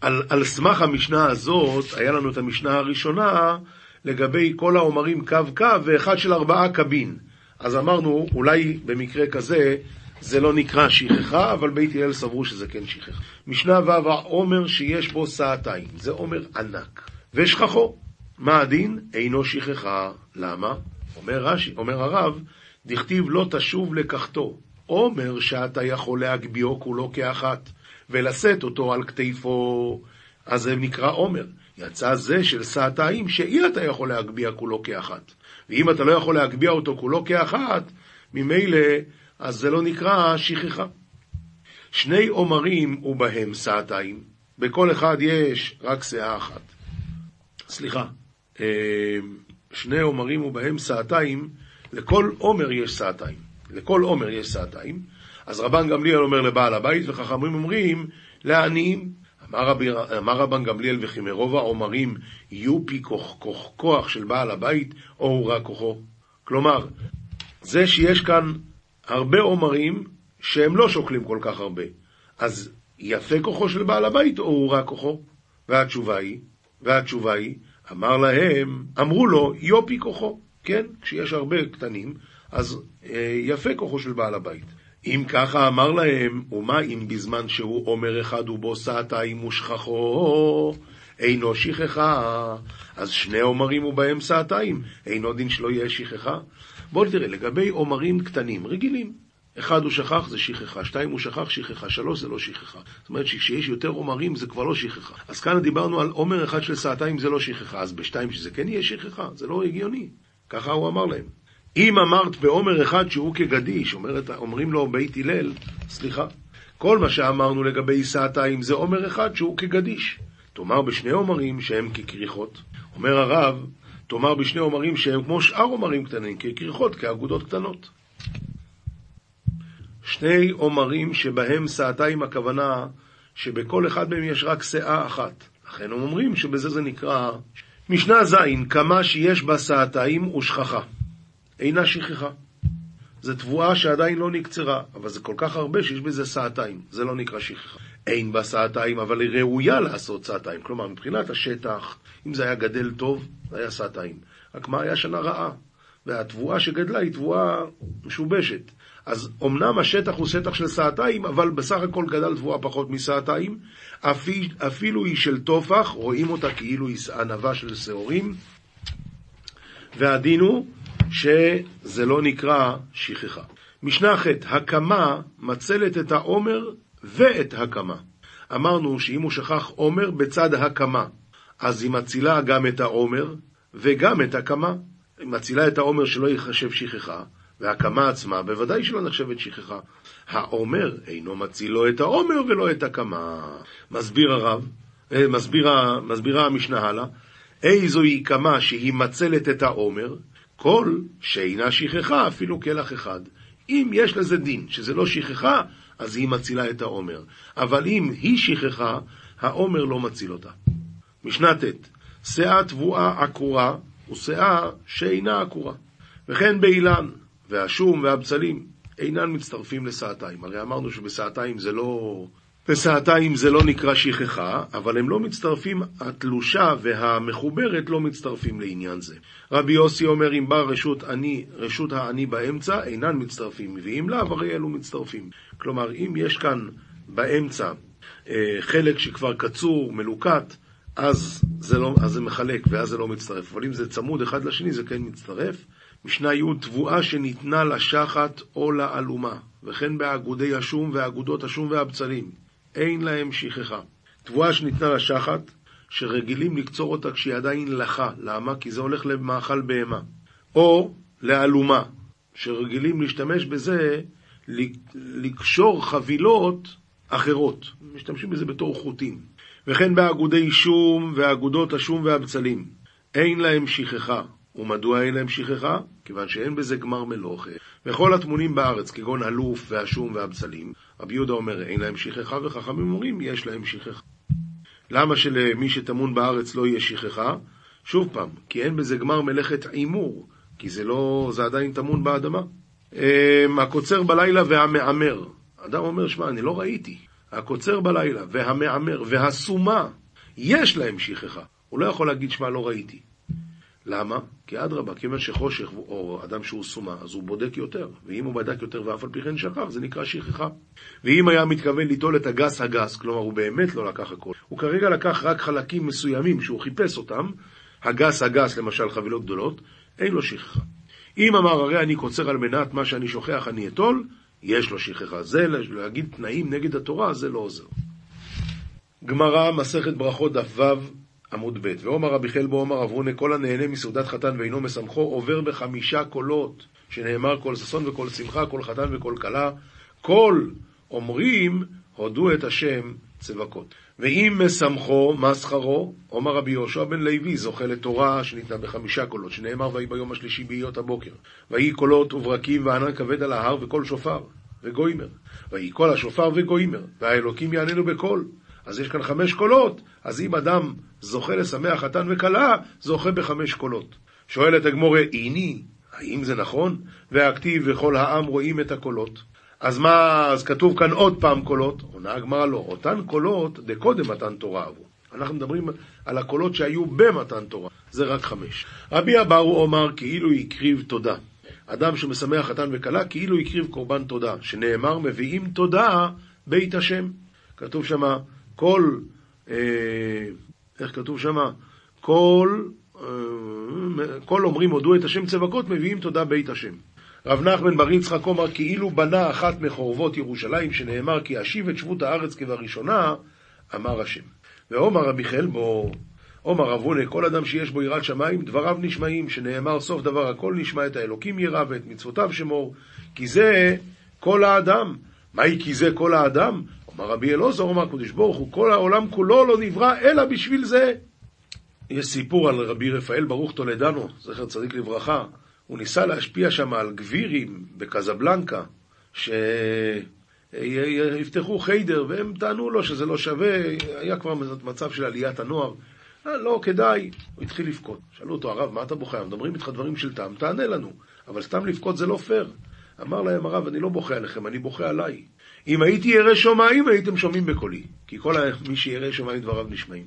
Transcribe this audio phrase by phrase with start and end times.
[0.00, 3.58] על, על סמך המשנה הזאת, היה לנו את המשנה הראשונה
[4.04, 7.16] לגבי כל העומרים קו קו ואחד של ארבעה קבין.
[7.58, 9.76] אז אמרנו, אולי במקרה כזה
[10.20, 13.22] זה לא נקרא שכחה, אבל בית הלל סברו שזה כן שכחה.
[13.46, 17.10] משנה ו' העומר שיש בו סעתיים, זה עומר ענק.
[17.34, 17.96] ושכחו,
[18.38, 19.00] מה הדין?
[19.14, 20.12] אינו שכחה.
[20.36, 20.74] למה?
[21.16, 22.40] אומר, רש"י, אומר הרב,
[22.86, 24.58] דכתיב לא תשוב לקחתו.
[24.92, 27.70] עומר שאתה יכול להגביהו כולו כאחת,
[28.10, 30.02] ולשאת אותו על כתפו,
[30.46, 31.44] אז זה נקרא עומר.
[31.78, 35.32] יצא זה של סעתיים, שאי אתה יכול להגביה כולו כאחת.
[35.68, 37.82] ואם אתה לא יכול להגביה אותו כולו כאחת,
[38.34, 38.78] ממילא,
[39.38, 40.86] אז זה לא נקרא שכחה.
[41.92, 44.20] שני עומרים ובהם סעתיים,
[44.58, 46.62] בכל אחד יש רק שאה אחת.
[47.68, 48.04] סליחה,
[48.60, 49.18] אה,
[49.72, 51.48] שני עומרים ובהם סעתיים,
[51.92, 53.51] לכל עומר יש סעתיים.
[53.72, 55.02] לכל עומר יש סעתיים.
[55.46, 58.06] אז רבן גמליאל אומר לבעל הבית, וחכמים אומרים
[58.44, 59.12] לעניים.
[59.48, 59.82] אמר, רב,
[60.18, 62.14] אמר רבן גמליאל וכי מרוב העומרים
[62.50, 65.98] יהיו פי כוח, כוח, כוח של בעל הבית, או הוא רק כוחו.
[66.44, 66.86] כלומר,
[67.62, 68.52] זה שיש כאן
[69.06, 70.04] הרבה עומרים
[70.40, 71.82] שהם לא שוקלים כל כך הרבה.
[72.38, 75.20] אז יפה כוחו של בעל הבית, או הוא רק כוחו?
[75.68, 76.38] והתשובה היא,
[76.82, 77.54] והתשובה היא,
[77.92, 80.40] אמר להם, אמרו לו, יופי כוחו.
[80.64, 82.14] כן, כשיש הרבה קטנים,
[82.52, 84.64] אז אה, יפה כוחו של בעל הבית.
[85.06, 90.74] אם ככה אמר להם, ומה אם בזמן שהוא אומר אחד ובו סעתיים ושכחו,
[91.18, 92.56] אינו שכחה,
[92.96, 96.38] אז שני עומרים ובהם סעתיים, אינו דין שלא יהיה שכחה?
[96.92, 99.12] בואו תראה, לגבי עומרים קטנים, רגילים,
[99.58, 102.78] אחד הוא שכח זה שכחה, שתיים הוא שכח שכחה, שלוש זה לא שכחה.
[103.00, 105.14] זאת אומרת שכשיש יותר עומרים זה כבר לא שכחה.
[105.28, 108.68] אז כאן דיברנו על עומר אחד של סעתיים זה לא שכחה, אז בשתיים שזה כן
[108.68, 110.08] יהיה שכחה, זה לא הגיוני.
[110.48, 111.24] ככה הוא אמר להם.
[111.76, 115.52] אם אמרת בעומר אחד שהוא כגדיש, אומרת, אומרים לו בית הלל,
[115.88, 116.26] סליחה,
[116.78, 120.18] כל מה שאמרנו לגבי סעתיים זה עומר אחד שהוא כגדיש.
[120.52, 122.62] תאמר בשני עומרים שהם ככריכות.
[122.96, 123.66] אומר הרב,
[124.06, 127.90] תאמר בשני עומרים שהם כמו שאר עומרים קטנים, ככריכות, כאגודות קטנות.
[130.04, 132.86] שני עומרים שבהם סעתיים הכוונה
[133.34, 135.44] שבכל אחד מהם יש רק שאה אחת.
[135.68, 137.30] לכן הם אומרים שבזה זה נקרא
[137.88, 138.36] משנה ז',
[138.70, 140.80] כמה שיש בה סעתיים ושכחה.
[141.62, 142.30] אינה שכחה.
[143.22, 147.14] זו תבואה שעדיין לא נקצרה, אבל זה כל כך הרבה שיש בזה סעתיים, זה לא
[147.14, 147.78] נקרא שכחה.
[148.06, 150.62] אין בה סעתיים, אבל היא ראויה לעשות סעתיים.
[150.62, 154.18] כלומר, מבחינת השטח, אם זה היה גדל טוב, זה היה סעתיים.
[154.54, 155.50] רק מה, היה שנה רעה.
[156.06, 157.60] והתבואה שגדלה היא תבואה
[158.04, 158.70] משובשת.
[159.06, 163.58] אז אמנם השטח הוא שטח של סעתיים, אבל בסך הכל גדל תבואה פחות מסעתיים.
[164.58, 168.34] אפילו היא של טופח, רואים אותה כאילו היא ענבה של שעורים.
[169.98, 170.66] והדין הוא
[171.12, 173.42] שזה לא נקרא שכחה.
[173.82, 176.70] משנה ח' הקמה מצלת את העומר
[177.04, 177.96] ואת הקמה.
[178.54, 181.06] אמרנו שאם הוא שכח עומר בצד הקמה,
[181.60, 183.34] אז היא מצילה גם את העומר
[183.74, 184.74] וגם את הקמה.
[185.18, 187.22] היא מצילה את העומר שלא ייחשב שכחה,
[187.60, 189.78] והקמה עצמה בוודאי שלא נחשבת שכחה.
[190.28, 193.40] העומר אינו מציל לא את העומר ולא את הקמה.
[193.90, 194.68] מסביר הרב,
[195.12, 197.04] אה, מסבירה, מסבירה המשנה הלאה,
[197.62, 200.14] איזוהי קמה שהיא מצלת את העומר,
[200.62, 203.20] כל שאינה שכחה אפילו כלח אחד.
[203.68, 205.62] אם יש לזה דין, שזה לא שכחה,
[205.98, 207.22] אז היא מצילה את העומר.
[207.56, 208.98] אבל אם היא שכחה,
[209.40, 210.48] העומר לא מציל אותה.
[211.24, 211.88] משנה ט'
[212.24, 213.76] שאה תבואה עקורה
[214.10, 215.74] ושאה שאינה עקורה.
[216.28, 217.10] וכן באילן,
[217.48, 218.66] והשום והבצלים
[218.98, 220.44] אינן מצטרפים לשעתיים.
[220.44, 222.26] הרי אמרנו שבשעתיים זה לא...
[222.68, 229.14] בשעתיים זה לא נקרא שכחה, אבל הם לא מצטרפים, התלושה והמחוברת לא מצטרפים לעניין זה.
[229.52, 234.54] רבי יוסי אומר, אם בא רשות, אני, רשות העני באמצע, אינן מצטרפים, ואם לאו, הרי
[234.54, 235.30] אלו מצטרפים.
[235.58, 236.68] כלומר, אם יש כאן
[237.08, 237.72] באמצע
[238.28, 240.56] אה, חלק שכבר קצור, מלוקט,
[240.96, 243.52] אז זה, לא, אז זה מחלק, ואז זה לא מצטרף.
[243.52, 245.56] אבל אם זה צמוד אחד לשני, זה כן מצטרף.
[246.04, 252.41] משנה י' תבואה שניתנה לשחת או לאלומה, וכן באגודי השום ואגודות השום והבצלים,
[252.74, 253.80] אין להם שכחה.
[254.24, 255.40] תבואה שניתנה לשחת,
[255.90, 258.54] שרגילים לקצור אותה כשהיא עדיין לחה, למה?
[258.56, 260.00] כי זה הולך למאכל בהמה.
[260.54, 261.82] או לאלומה,
[262.34, 264.00] שרגילים להשתמש בזה
[264.94, 266.68] לקשור חבילות
[267.08, 269.20] אחרות, משתמשים בזה בתור חוטים.
[269.66, 272.64] וכן באגודי שום ואגודות השום והבצלים,
[273.14, 274.22] אין להם שכחה.
[274.56, 275.78] ומדוע אין להם שכחה?
[276.04, 277.50] כיוון שאין בזה גמר מלוכה.
[277.86, 283.20] וכל הטמונים בארץ, כגון הלוף והשום והבצלים, רבי יהודה אומר, אין להם שכחה, וחכמים אומרים,
[283.20, 284.02] יש להם שכחה.
[284.90, 287.36] למה שלמי שטמון בארץ לא יהיה שכחה?
[287.84, 290.28] שוב פעם, כי אין בזה גמר מלאכת עימור,
[290.58, 292.42] כי זה לא, זה עדיין טמון באדמה.
[292.92, 295.24] אמ, הקוצר בלילה והמעמר.
[295.58, 296.98] אדם אומר, שמע, אני לא ראיתי.
[297.32, 299.88] הקוצר בלילה והמעמר והסומה,
[300.36, 301.42] יש להם שכחה.
[301.68, 303.00] הוא לא יכול להגיד, שמע, לא ראיתי.
[303.86, 304.18] למה?
[304.46, 307.88] כי אדרבה, כיוון שחושך או אדם שהוא סומה, אז הוא בודק יותר.
[308.06, 310.48] ואם הוא בדק יותר ואף על פי כן שכח, זה נקרא שכחה.
[311.04, 314.90] ואם היה מתכוון ליטול את הגס הגס, כלומר הוא באמת לא לקח הכל, הוא כרגע
[314.90, 317.26] לקח רק חלקים מסוימים שהוא חיפש אותם,
[317.82, 319.60] הגס הגס, למשל חבילות גדולות,
[319.98, 320.60] אין לו שכחה.
[321.18, 324.04] אם אמר הרי אני קוצר על מנת מה שאני שוכח אני אטול,
[324.42, 325.22] יש לו שכחה.
[325.22, 327.64] זה להגיד תנאים נגד התורה, זה לא עוזר.
[329.04, 331.01] גמרא, מסכת ברכות דף ו'
[331.32, 336.04] עמוד ב', ואומר רבי חלבו, אומר אברונה, כל הנהנה מסעודת חתן ואינו מסמכו, עובר בחמישה
[336.04, 339.50] קולות, שנאמר כל ששון וכל שמחה, כל חתן וכל כלה,
[340.00, 340.46] כל
[340.90, 341.64] אומרים,
[341.96, 343.74] הודו את השם צבקות.
[343.98, 345.94] ואם מסמכו, מה שכרו?
[346.12, 350.78] אומר רבי יהושע בן לוי, זוכה לתורה שניתנה בחמישה קולות, שנאמר ויהי ביום השלישי בהיות
[350.78, 351.10] הבוקר.
[351.50, 354.20] ויהי קולות וברקים וענן כבד על ההר וקול שופר
[354.62, 355.08] וגוימר.
[355.52, 358.24] ויהי קול השופר וגוימר, והאלוקים יעננו בקול.
[358.66, 363.94] אז יש כאן חמש קולות, אז אם אדם זוכה לשמח חתן וכלה, זוכה בחמש קולות.
[364.28, 365.62] שואלת הגמורה, איני,
[365.92, 366.76] האם זה נכון?
[367.12, 369.22] והכתיב וכל העם רואים את הקולות.
[369.60, 371.82] אז מה, אז כתוב כאן עוד פעם קולות?
[371.92, 374.86] עונה הגמרא לא, אותן קולות דקודם מתן תורה עבור.
[375.14, 375.68] אנחנו מדברים
[376.04, 378.66] על הקולות שהיו במתן תורה, זה רק חמש.
[378.92, 381.14] רבי אבאו אומר כאילו הקריב תודה.
[381.66, 386.08] אדם שמשמח חתן וכלה כאילו הקריב קורבן תודה, שנאמר מביאים תודה
[386.46, 387.08] בית השם.
[387.56, 388.18] כתוב שמה
[388.56, 388.98] כל,
[390.80, 391.36] איך כתוב שם?
[392.00, 392.62] כל,
[393.00, 393.04] אה,
[394.24, 396.72] כל אומרים הודו את השם צבקות, מביאים תודה בית השם.
[397.26, 402.02] רב נחמן בר יצחק אומר כאילו בנה אחת מחורבות ירושלים, שנאמר כי אשיב את שבות
[402.02, 403.14] הארץ כבראשונה,
[403.74, 404.20] אמר השם.
[404.70, 405.92] ועומר רבי חלבו,
[406.42, 410.54] עומר רב הונה, כל אדם שיש בו יראת שמיים, דבריו נשמעים, שנאמר סוף דבר הכל
[410.54, 412.74] נשמע את האלוקים ירא ואת מצוותיו שמור,
[413.14, 413.76] כי זה
[414.20, 414.96] כל האדם.
[415.34, 416.62] מהי כי זה כל האדם?
[416.96, 420.94] אמר רבי אלעזר, אמר הקדוש ברוך הוא, כל העולם כולו לא נברא אלא בשביל זה.
[421.90, 425.24] יש סיפור על רבי רפאל ברוך טולדנו, זכר צדיק לברכה.
[425.66, 428.62] הוא ניסה להשפיע שם על גבירים בקזבלנקה,
[430.52, 433.56] שיפתחו חיידר, והם טענו לו שזה לא שווה,
[434.00, 435.74] היה כבר מצב של עליית הנוער.
[436.26, 437.10] אה, לא, כדאי.
[437.34, 438.00] הוא התחיל לבכות.
[438.18, 439.24] שאלו אותו, הרב, מה אתה בוכה?
[439.24, 440.92] מדברים איתך דברים של טעם, תענה לנו.
[441.28, 442.50] אבל סתם לבכות זה לא פייר.
[443.02, 445.22] אמר להם הרב, אני לא בוכה עליכם, אני בוכה עליי.
[445.66, 447.82] אם הייתי ירא שמיים, הייתם שומעים בקולי.
[448.06, 448.34] כי כל
[448.68, 450.04] מי שירא שמיים דבריו נשמעים.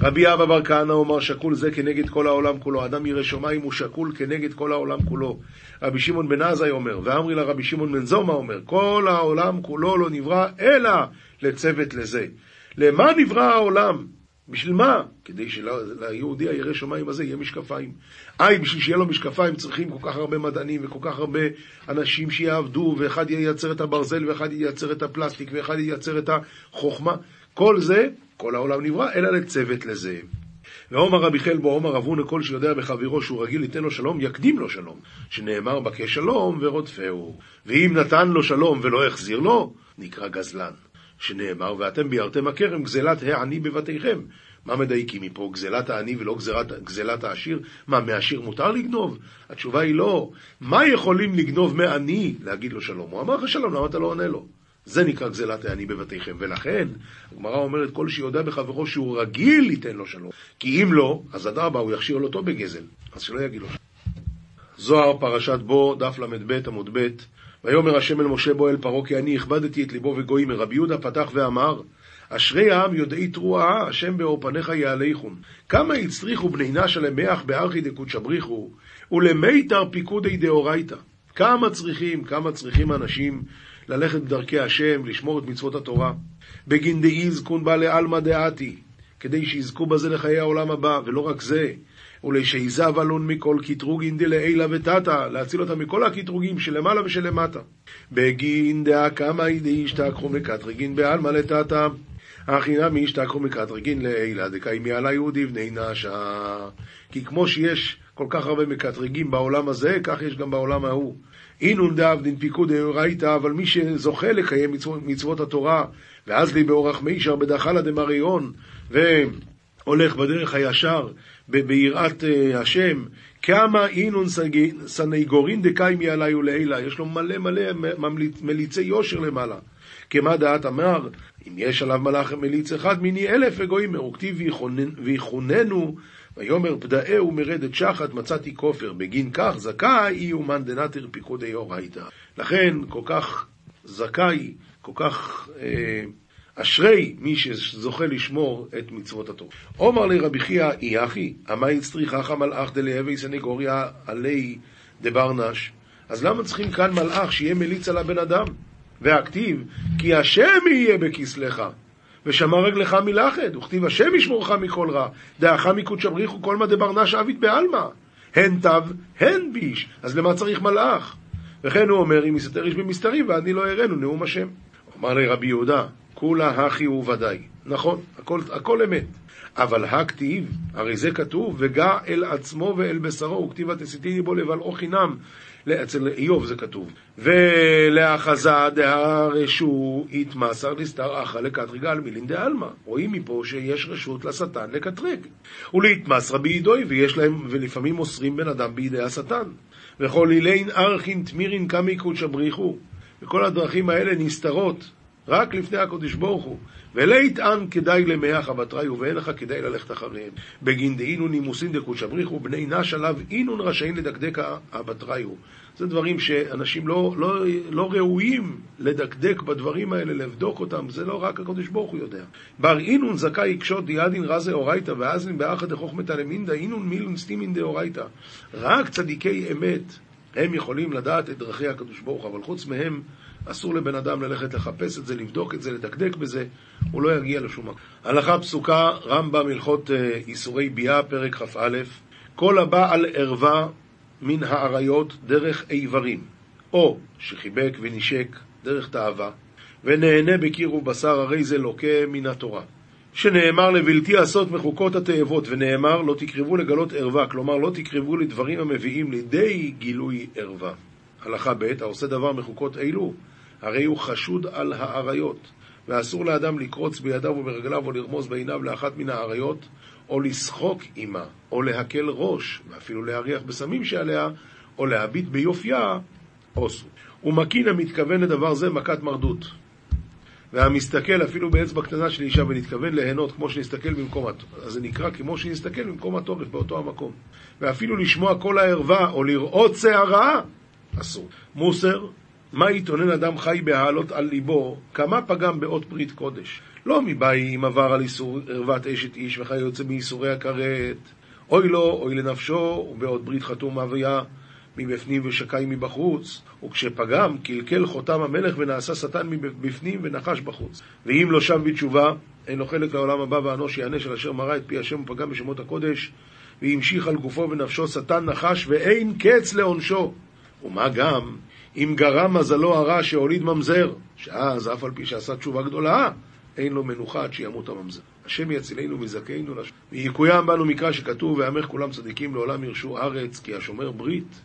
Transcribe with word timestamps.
רבי 0.00 0.32
אבא 0.32 0.44
בר 0.44 0.64
כהנא 0.64 0.92
אומר 0.92 1.20
שקול 1.20 1.54
זה 1.54 1.70
כנגד 1.70 2.08
כל 2.08 2.26
העולם 2.26 2.58
כולו. 2.58 2.84
אדם 2.84 3.06
ירא 3.06 3.22
שמיים 3.22 3.62
הוא 3.62 3.72
שקול 3.72 4.12
כנגד 4.16 4.54
כל 4.54 4.72
העולם 4.72 5.02
כולו. 5.02 5.38
רבי 5.82 5.98
שמעון 5.98 6.28
בן 6.28 6.42
עזאי 6.42 6.70
אומר, 6.70 7.00
ואמרי 7.04 7.34
לה 7.34 7.42
רבי 7.42 7.62
שמעון 7.62 7.92
בן 7.92 8.06
זומא 8.06 8.32
אומר, 8.32 8.60
כל 8.64 9.06
העולם 9.08 9.62
כולו 9.62 9.96
לא 9.96 10.10
נברא 10.10 10.46
אלא 10.60 10.90
לצוות 11.42 11.94
לזה. 11.94 12.26
למה 12.78 13.12
נברא 13.16 13.42
העולם? 13.42 14.06
בשביל 14.48 14.74
מה? 14.74 15.02
כדי 15.24 15.48
שליהודי 15.48 16.48
הירא 16.48 16.72
שמיים 16.72 17.08
הזה 17.08 17.24
יהיה 17.24 17.36
משקפיים. 17.36 17.92
איי, 18.40 18.58
בשביל 18.58 18.82
שיהיה 18.82 18.96
לו 18.96 19.06
משקפיים 19.06 19.54
צריכים 19.54 19.90
כל 19.90 20.10
כך 20.10 20.16
הרבה 20.16 20.38
מדענים 20.38 20.80
וכל 20.84 20.98
כך 21.02 21.18
הרבה 21.18 21.40
אנשים 21.88 22.30
שיעבדו, 22.30 22.96
ואחד 22.98 23.30
ייצר 23.30 23.72
את 23.72 23.80
הברזל, 23.80 24.28
ואחד 24.28 24.52
ייצר 24.52 24.92
את 24.92 25.02
הפלסטיק, 25.02 25.48
ואחד 25.52 25.78
ייצר 25.78 26.18
את 26.18 26.30
החוכמה. 26.72 27.16
כל 27.54 27.80
זה, 27.80 28.08
כל 28.36 28.54
העולם 28.54 28.84
נברא, 28.84 29.12
אלא 29.14 29.32
לצוות 29.32 29.86
לזה. 29.86 30.20
ועומר 30.90 31.18
רבי 31.18 31.38
חלבו, 31.38 31.70
עומר 31.70 31.90
רבונה, 31.90 32.24
כל 32.24 32.42
שיודע 32.42 32.74
בחברו 32.74 33.22
שהוא 33.22 33.44
רגיל 33.44 33.62
ייתן 33.62 33.82
לו 33.82 33.90
שלום, 33.90 34.20
יקדים 34.20 34.58
לו 34.58 34.68
שלום, 34.68 35.00
שנאמר 35.30 35.80
בקש 35.80 36.14
שלום 36.14 36.58
ורודפהו. 36.60 37.38
ואם 37.66 37.92
נתן 37.96 38.28
לו 38.28 38.42
שלום 38.42 38.80
ולא 38.82 39.06
החזיר 39.06 39.38
לו, 39.38 39.74
נקרא 39.98 40.28
גזלן. 40.28 40.72
שנאמר, 41.18 41.74
ואתם 41.78 42.10
ביארתם 42.10 42.46
הכרם 42.46 42.82
גזלת 42.82 43.22
העני 43.22 43.60
בבתיכם. 43.60 44.20
מה 44.66 44.76
מדייקים 44.76 45.22
מפה? 45.22 45.50
גזלת 45.52 45.90
העני 45.90 46.16
ולא 46.16 46.34
גזלת, 46.34 46.82
גזלת 46.84 47.24
העשיר? 47.24 47.60
מה, 47.86 48.00
מעשיר 48.00 48.40
מותר 48.40 48.72
לגנוב? 48.72 49.18
התשובה 49.50 49.80
היא 49.80 49.94
לא. 49.94 50.30
מה 50.60 50.86
יכולים 50.86 51.34
לגנוב 51.34 51.76
מעני? 51.76 52.34
להגיד 52.44 52.72
לו 52.72 52.80
שלום. 52.80 53.10
הוא 53.10 53.20
אמר 53.20 53.36
לך 53.36 53.48
שלום, 53.48 53.74
למה 53.74 53.86
אתה 53.86 53.98
לא 53.98 54.06
עונה 54.06 54.26
לו? 54.26 54.46
זה 54.84 55.04
נקרא 55.04 55.28
גזלת 55.28 55.64
העני 55.64 55.86
בבתיכם. 55.86 56.36
ולכן, 56.38 56.88
הגמרא 57.32 57.56
אומרת, 57.56 57.90
כל 57.92 58.08
שיודע 58.08 58.42
בחברו 58.42 58.86
שהוא 58.86 59.20
רגיל 59.20 59.70
ייתן 59.70 59.96
לו 59.96 60.06
שלום. 60.06 60.30
כי 60.58 60.82
אם 60.82 60.92
לא, 60.92 61.22
אז 61.32 61.48
אדרבה, 61.48 61.80
הוא 61.80 61.92
יכשיר 61.92 62.16
לו 62.16 62.26
אותו 62.26 62.42
בגזל. 62.42 62.84
אז 63.12 63.22
שלא 63.22 63.40
יגיד 63.40 63.60
לו 63.60 63.66
שלום. 63.66 63.78
זוהר, 64.78 65.18
פרשת 65.18 65.58
בו, 65.58 65.94
דף 65.94 66.18
ל"ב 66.18 66.60
עמוד 66.66 66.90
ב' 66.92 67.08
ויאמר 67.66 67.96
השם 67.96 68.20
אל 68.20 68.26
משה 68.26 68.54
בו 68.54 68.68
אל 68.68 68.76
פרעה 68.76 69.06
כי 69.06 69.16
אני 69.18 69.36
הכבדתי 69.36 69.82
את 69.82 69.92
ליבו 69.92 70.14
וגויים 70.18 70.48
מרבי 70.48 70.74
יהודה 70.74 70.98
פתח 70.98 71.30
ואמר 71.34 71.80
אשרי 72.28 72.70
העם 72.70 72.94
יודעי 72.94 73.28
תרועה, 73.28 73.88
השם 73.88 74.16
באור 74.16 74.40
פניך 74.40 74.68
יעליכון. 74.68 75.36
כמה 75.68 75.94
הצריכו 75.94 76.48
בני 76.48 76.70
נשה 76.72 77.00
למח 77.00 77.42
בארכי 77.42 77.80
דקודשא 77.80 78.18
בריחו, 78.18 78.70
ולמיתר 79.12 79.84
פיקודי 79.90 80.36
דאורייתא. 80.36 80.96
כמה 81.34 81.70
צריכים, 81.70 82.24
כמה 82.24 82.52
צריכים 82.52 82.92
אנשים 82.92 83.42
ללכת 83.88 84.22
בדרכי 84.22 84.58
השם, 84.58 85.06
לשמור 85.06 85.38
את 85.38 85.44
מצוות 85.46 85.74
התורה. 85.74 86.12
בגין 86.68 87.00
דאיז 87.00 87.42
קון 87.42 87.64
בעלי 87.64 87.86
עלמא 87.86 88.20
דעתי, 88.20 88.76
כדי 89.20 89.46
שיזכו 89.46 89.86
בזה 89.86 90.08
לחיי 90.08 90.38
העולם 90.38 90.70
הבא, 90.70 91.00
ולא 91.04 91.20
רק 91.20 91.42
זה, 91.42 91.72
ולשיזב 92.26 92.98
אלון 92.98 93.26
מכל 93.26 93.56
קטרוגין 93.66 94.18
דלעילה 94.18 94.66
ותתא, 94.70 95.28
להציל 95.32 95.60
אותם 95.60 95.78
מכל 95.78 96.04
הקטרוגים 96.04 96.58
שלמעלה 96.58 97.04
ושלמטה. 97.04 97.60
בגין 98.12 98.84
דאה 98.84 99.10
קמא 99.10 99.44
דאישתכחו 99.62 100.28
מקטרגין 100.28 100.96
בעלמא 100.96 101.28
לטתא. 101.28 101.88
הכי 102.46 102.76
נמי 102.78 103.04
השתכחו 103.04 103.40
מקטרגין 103.40 104.02
לעילה 104.02 104.48
דקיימי 104.48 104.92
על 104.92 105.06
היהודי 105.06 105.46
בני 105.46 105.70
נשה. 105.70 106.68
כי 107.12 107.24
כמו 107.24 107.46
שיש 107.46 107.96
כל 108.14 108.26
כך 108.30 108.46
הרבה 108.46 108.66
מקטרגים 108.66 109.30
בעולם 109.30 109.68
הזה, 109.68 109.98
כך 110.02 110.22
יש 110.22 110.36
גם 110.36 110.50
בעולם 110.50 110.84
ההוא. 110.84 111.16
אינון 111.60 111.96
דאבדין 111.96 112.36
פיקוד 112.36 112.72
דאורייתא, 112.72 113.34
אבל 113.34 113.52
מי 113.52 113.66
שזוכה 113.66 114.32
לקיים 114.32 114.70
מצוות, 115.02 115.40
התורה, 115.40 115.84
ואז 116.26 116.54
לי 116.54 116.64
באורח 116.64 117.02
מישר 117.02 117.36
בדחלה 117.36 117.82
דמריון, 117.82 118.52
והולך 119.86 120.16
בדרך 120.16 120.54
הישר, 120.54 121.08
ביראת 121.48 122.22
uh, 122.22 122.56
השם, 122.56 123.04
כמה 123.42 123.86
אינון 123.86 124.26
סניגורין 124.86 125.62
דקיימי 125.62 126.10
עלי 126.10 126.34
ולעילה, 126.34 126.80
יש 126.80 126.98
לו 126.98 127.06
מלא 127.06 127.38
מלא 127.38 127.62
מליצי 128.42 128.82
יושר 128.82 129.20
למעלה. 129.20 129.56
כמה 130.10 130.36
דעת 130.36 130.66
אמר, 130.66 131.08
אם 131.48 131.52
יש 131.56 131.82
עליו 131.82 132.00
מלאך 132.00 132.32
מליץ 132.32 132.72
אחד, 132.72 133.02
מיני 133.02 133.28
אלף 133.28 133.54
וגויים, 133.56 133.94
וכתיב 133.94 134.40
ויחוננו, 135.02 135.96
ויאמר 136.36 136.76
פדאהו 136.80 137.30
מרדת 137.30 137.74
שחת, 137.74 138.14
מצאתי 138.14 138.54
כופר, 138.54 138.92
בגין 138.92 139.30
כך 139.32 139.54
זכאי 139.56 140.32
אומן 140.32 140.64
דנתר 140.64 141.06
פיקודי 141.10 141.54
אורייתא. 141.54 142.02
לכן 142.38 142.76
כל 142.88 143.02
כך 143.04 143.46
זכאי, 143.84 144.54
כל 144.82 144.92
כך 144.94 145.48
אה, 145.60 146.04
אשרי 146.56 147.14
מי 147.18 147.36
שזוכה 147.36 148.06
לשמור 148.06 148.68
את 148.78 148.92
מצוות 148.92 149.28
התורה. 149.28 149.50
עומר 149.76 150.06
לרבי 150.06 150.40
חייא 150.40 150.70
אי 150.82 151.04
אחי, 151.04 151.34
אמי 151.52 151.76
הצטריכך 151.76 152.30
מלאך 152.30 152.72
דלהבי 152.74 153.16
סנגוריה 153.16 153.88
עלי 154.06 154.58
דברנש. 155.02 155.72
אז 156.08 156.24
למה 156.24 156.44
צריכים 156.44 156.70
כאן 156.70 156.92
מלאך 156.92 157.32
שיהיה 157.32 157.54
מליץ 157.54 157.88
על 157.88 157.98
הבן 157.98 158.18
אדם? 158.18 158.46
והכתיב, 159.00 159.64
כי 159.98 160.14
השם 160.14 160.60
יהיה 160.70 160.98
בכסלך, 160.98 161.62
ושמר 162.26 162.64
רגלך 162.64 162.96
מלחד, 163.04 163.56
וכתיב 163.56 163.84
השם 163.84 164.14
ישמורך 164.14 164.50
מכל 164.50 164.90
רע, 164.90 165.08
דאך 165.40 165.66
מקודש 165.66 166.06
בריחו 166.06 166.42
כל 166.42 166.56
מה 166.56 166.66
דברנש 166.66 167.14
עביד 167.14 167.40
בעלמא, 167.40 167.86
הן 168.34 168.58
תו, 168.60 168.68
הן 169.20 169.52
ביש, 169.52 169.88
אז 170.02 170.16
למה 170.16 170.34
צריך 170.34 170.62
מלאך? 170.62 171.16
וכן 171.64 171.88
הוא 171.88 171.98
אומר, 171.98 172.28
אם 172.28 172.36
יסתר 172.36 172.66
איש 172.66 172.74
במסתרים, 172.74 173.28
ואני 173.28 173.52
לא 173.52 173.66
אראנו 173.66 173.96
נאום 173.96 174.22
השם. 174.22 174.48
אמר 174.98 175.14
לי 175.14 175.26
רבי 175.26 175.46
יהודה, 175.46 175.86
כולה 176.16 176.66
הכי 176.66 176.84
הוא 176.84 177.08
ודאי. 177.08 177.38
נכון, 177.66 178.00
הכל, 178.18 178.40
הכל 178.52 178.82
אמת. 178.82 179.04
אבל 179.56 179.84
הכתיב, 179.84 180.50
הרי 180.74 180.96
זה 180.96 181.10
כתוב, 181.10 181.56
וגע 181.58 181.98
אל 182.08 182.24
עצמו 182.24 182.74
ואל 182.76 182.98
בשרו, 182.98 183.48
וכתיב 183.48 183.68
ותסיתיני 183.68 184.22
בו 184.22 184.34
לבלעו 184.34 184.72
חינם. 184.72 185.16
אצל 185.68 186.08
איוב 186.08 186.46
זה 186.46 186.56
כתוב. 186.56 186.92
ולאחזה 187.18 188.50
דהרשו 188.74 190.06
יתמסר 190.10 190.74
לסתר 190.74 191.22
אחא 191.22 191.38
לקטריגה 191.38 191.90
על 191.90 192.00
מילין 192.00 192.26
דעלמא. 192.26 192.66
רואים 192.84 193.12
מפה 193.12 193.42
שיש 193.44 193.86
רשות 193.88 194.24
לשטן 194.24 194.70
לקטרג. 194.72 195.20
ולהתמסרה 195.74 196.38
בידוי, 196.38 196.84
ויש 196.84 197.16
להם, 197.16 197.46
ולפעמים 197.50 197.94
מוסרים 197.94 198.36
בן 198.36 198.48
אדם 198.48 198.74
בידי 198.74 199.02
השטן. 199.02 199.48
וכל 200.00 200.30
אילין 200.30 200.70
ארכין 200.70 201.22
תמירין 201.22 201.68
קמי 201.68 201.96
קודשא 201.96 202.26
בריחו. 202.26 202.76
וכל 203.22 203.44
הדרכים 203.44 203.90
האלה 203.90 204.14
נסתרות 204.14 204.90
רק 205.28 205.54
לפני 205.54 205.78
הקודש 205.78 206.14
ברוך 206.14 206.44
הוא. 206.44 206.58
ולהיטען 206.94 207.66
כדאי 207.70 208.04
למח 208.04 208.48
אבטריו, 208.48 208.98
ואין 208.98 209.16
לך 209.16 209.30
כדאי 209.36 209.62
ללכת 209.62 209.92
אחריהם. 209.92 210.30
בגין 210.62 210.96
דאינון 210.96 211.30
נימוסין 211.30 211.72
דקודשא 211.72 212.06
בריחו, 212.06 212.40
בני 212.40 212.66
נש 212.66 212.94
עליו 212.94 213.16
אינון 213.30 213.60
רשאים 213.60 213.96
לדקדק 213.96 214.38
אבטריו. 214.72 215.28
זה 215.78 215.86
דברים 215.86 216.18
שאנשים 216.18 216.88
לא, 216.88 217.14
לא, 217.18 217.44
לא 217.70 217.92
ראויים 217.92 218.60
לדקדק 218.78 219.42
בדברים 219.42 219.92
האלה, 219.92 220.12
לבדוק 220.12 220.60
אותם, 220.60 220.90
זה 220.90 221.04
לא 221.04 221.22
רק 221.22 221.40
הקדוש 221.40 221.68
ברוך 221.68 221.90
הוא 221.90 222.00
יודע. 222.00 222.24
בר 222.58 222.78
אינון 222.78 223.16
זכאי 223.16 223.48
יקשוט 223.48 223.84
דיאדין 223.84 224.24
רזה 224.24 224.52
אורייתא, 224.52 224.94
ואזלין 224.98 225.38
באחד 225.38 225.68
דחוכמתא 225.68 226.12
למינדא, 226.12 226.52
אינון 226.52 226.88
מילון 226.88 227.16
סטימין 227.16 227.54
דאורייתא. 227.54 228.04
רק 228.54 228.88
צדיקי 228.88 229.52
אמת 229.52 229.82
הם 230.36 230.54
יכולים 230.54 230.92
לדעת 230.92 231.30
את 231.30 231.38
דרכי 231.38 231.68
הקדוש 231.68 232.00
ברוך 232.00 232.22
הוא, 232.22 232.32
אבל 232.32 232.42
חוץ 232.42 232.66
מהם 232.66 233.02
אסור 233.44 233.74
לבן 233.74 233.94
אדם 233.94 234.22
ללכת 234.22 234.54
לחפש 234.54 234.98
את 234.98 235.06
זה, 235.06 235.14
לבדוק 235.14 235.54
את 235.54 235.62
זה, 235.62 235.72
לדקדק 235.72 236.16
בזה, 236.16 236.44
הוא 236.90 237.02
לא 237.02 237.16
יגיע 237.16 237.40
לשום 237.40 237.64
מקום. 237.64 237.78
הלכה 238.04 238.38
פסוקה, 238.38 238.90
רמב"ם, 239.06 239.46
הלכות 239.46 239.90
אה, 239.90 240.20
איסורי 240.26 240.68
ביאה, 240.68 241.02
פרק 241.02 241.34
כ"א, 241.34 241.78
כל 242.34 242.58
הבא 242.58 242.92
על 242.92 243.06
ערווה 243.14 243.68
מן 244.22 244.42
האריות 244.42 245.16
דרך 245.26 245.64
איברים, 245.70 246.24
או 246.72 246.98
שחיבק 247.18 247.76
ונשק 247.80 248.36
דרך 248.64 248.88
תאווה, 248.88 249.30
ונהנה 249.84 250.38
בקיר 250.38 250.74
ובשר, 250.74 251.20
הרי 251.20 251.44
זה 251.44 251.58
לוקה 251.58 252.06
מן 252.08 252.26
התורה. 252.26 252.62
שנאמר 253.16 253.70
לבלתי 253.70 254.16
עשות 254.16 254.50
מחוקות 254.50 254.94
התאבות, 254.94 255.48
ונאמר 255.48 256.02
לא 256.02 256.14
תקרבו 256.18 256.56
לגלות 256.56 256.92
ערווה, 256.92 257.26
כלומר 257.26 257.56
לא 257.56 257.70
תקרבו 257.74 258.16
לדברים 258.16 258.60
המביאים 258.60 259.10
לידי 259.10 259.74
גילוי 259.78 260.26
ערווה. 260.34 260.72
הלכה 261.22 261.54
ב' 261.54 261.64
העושה 261.80 262.06
דבר 262.06 262.32
מחוקות 262.32 262.76
אלו, 262.76 263.12
הרי 263.62 263.84
הוא 263.84 263.96
חשוד 263.96 264.46
על 264.52 264.72
האריות, 264.72 265.38
ואסור 265.88 266.24
לאדם 266.24 266.58
לקרוץ 266.58 267.00
בידיו 267.00 267.30
וברגליו 267.30 267.86
או 267.86 267.92
לרמוז 267.92 268.26
בעיניו 268.28 268.62
לאחת 268.62 268.96
מן 268.96 269.10
האריות, 269.10 269.68
או 270.08 270.20
לשחוק 270.20 270.82
עמה, 270.96 271.24
או 271.52 271.62
להקל 271.62 272.08
ראש, 272.08 272.62
ואפילו 272.68 273.04
להריח 273.04 273.42
בסמים 273.42 273.84
שעליה, 273.84 274.28
או 274.78 274.86
להביט 274.86 275.28
ביופייה, 275.28 275.98
עושו. 276.54 276.86
ומקין 277.24 277.68
המתכוון 277.68 278.20
לדבר 278.20 278.54
זה 278.54 278.70
מכת 278.70 279.02
מרדות. 279.02 279.46
והמסתכל 280.52 281.22
אפילו 281.22 281.50
באצבע 281.50 281.82
קטנה 281.82 282.10
של 282.10 282.22
אישה 282.22 282.44
ונתכוון 282.44 282.94
ליהנות 282.94 283.32
כמו 283.32 283.50
שנסתכל 283.50 283.92
במקום 283.92 284.26
התורף, 284.26 284.64
אז 284.64 284.72
זה 284.72 284.80
נקרא 284.80 285.10
כמו 285.10 285.38
שנסתכל 285.38 285.82
במקום 285.82 286.16
התורף 286.16 286.48
באותו 286.48 286.78
המקום. 286.78 287.12
ואפילו 287.60 287.96
לשמוע 287.96 288.40
כל 288.40 288.58
הערווה 288.58 289.10
או 289.10 289.24
לראות 289.24 289.76
שערה, 289.76 290.40
אסור. 291.00 291.28
מוסר, 291.54 292.06
מה 292.52 292.70
יתאונן 292.70 293.10
אדם 293.10 293.38
חי 293.38 293.60
בהעלות 293.64 294.12
על 294.12 294.24
ליבו, 294.24 294.76
כמה 294.94 295.22
פגם 295.22 295.60
באות 295.60 295.88
ברית 295.88 296.12
קודש. 296.12 296.60
לא 296.86 297.02
מבאי 297.02 297.56
אם 297.56 297.64
עבר 297.64 297.92
על 297.92 298.00
איסור 298.00 298.40
ערוות 298.48 298.86
אשת 298.86 299.16
איש 299.16 299.38
וחי 299.38 299.58
יוצא 299.58 299.84
מייסורי 299.84 300.30
הכרת. 300.32 300.96
אוי 301.50 301.68
לו, 301.68 301.90
אוי 301.90 302.14
לנפשו, 302.14 302.88
ובעוד 302.92 303.24
ברית 303.24 303.42
חתום 303.42 303.78
אביה 303.78 304.22
מבפנים 304.76 305.22
ושקי 305.26 305.66
מבחוץ, 305.66 306.42
וכשפגם, 306.64 307.38
קלקל 307.38 307.86
חותם 307.86 308.20
המלך 308.20 308.54
ונעשה 308.58 308.94
שטן 308.94 309.26
מבפנים 309.30 310.00
ונחש 310.02 310.40
בחוץ. 310.40 310.82
ואם 311.06 311.28
לא 311.30 311.40
שם 311.40 311.64
בתשובה, 311.64 312.12
אין 312.46 312.58
לו 312.58 312.66
חלק 312.66 312.94
לעולם 312.94 313.20
הבא 313.20 313.36
ואנוש 313.44 313.78
יענש 313.78 314.06
על 314.06 314.12
אשר 314.12 314.32
מרא 314.32 314.56
את 314.56 314.62
פי 314.66 314.78
השם 314.78 315.02
ופגם 315.02 315.30
בשמות 315.30 315.60
הקודש, 315.60 316.12
והמשיך 316.62 317.08
על 317.08 317.16
גופו 317.16 317.50
ונפשו 317.50 317.88
שטן 317.88 318.24
נחש, 318.24 318.66
ואין 318.68 319.14
קץ 319.18 319.54
לעונשו. 319.54 320.12
ומה 320.64 320.88
גם 320.88 321.36
אם 321.76 321.94
גרם 321.96 322.36
מזלו 322.36 322.74
הרע 322.74 323.02
שהוליד 323.02 323.42
ממזר, 323.42 323.92
שאז 324.16 324.68
אף 324.68 324.84
על 324.84 324.90
פי 324.94 325.06
שעשה 325.06 325.36
תשובה 325.36 325.62
גדולה, 325.62 326.10
אין 326.56 326.72
לו 326.72 326.84
מנוחה 326.84 327.24
עד 327.24 327.32
שימות 327.32 327.68
הממזר. 327.68 328.00
השם 328.26 328.50
יצילנו 328.50 329.00
ויזכנו. 329.00 329.54
ויקוים 329.92 330.46
בנו 330.46 330.64
מקרא 330.64 330.92
שכתוב, 330.92 331.38
ויאמר 331.38 331.62
כולם 331.62 331.90
צדיקים 331.90 332.34
לעולם 332.34 332.64
ירשו 332.64 332.98
ארץ, 332.98 333.40
כי 333.40 333.54
השומר 333.54 333.90
ברית 333.90 334.40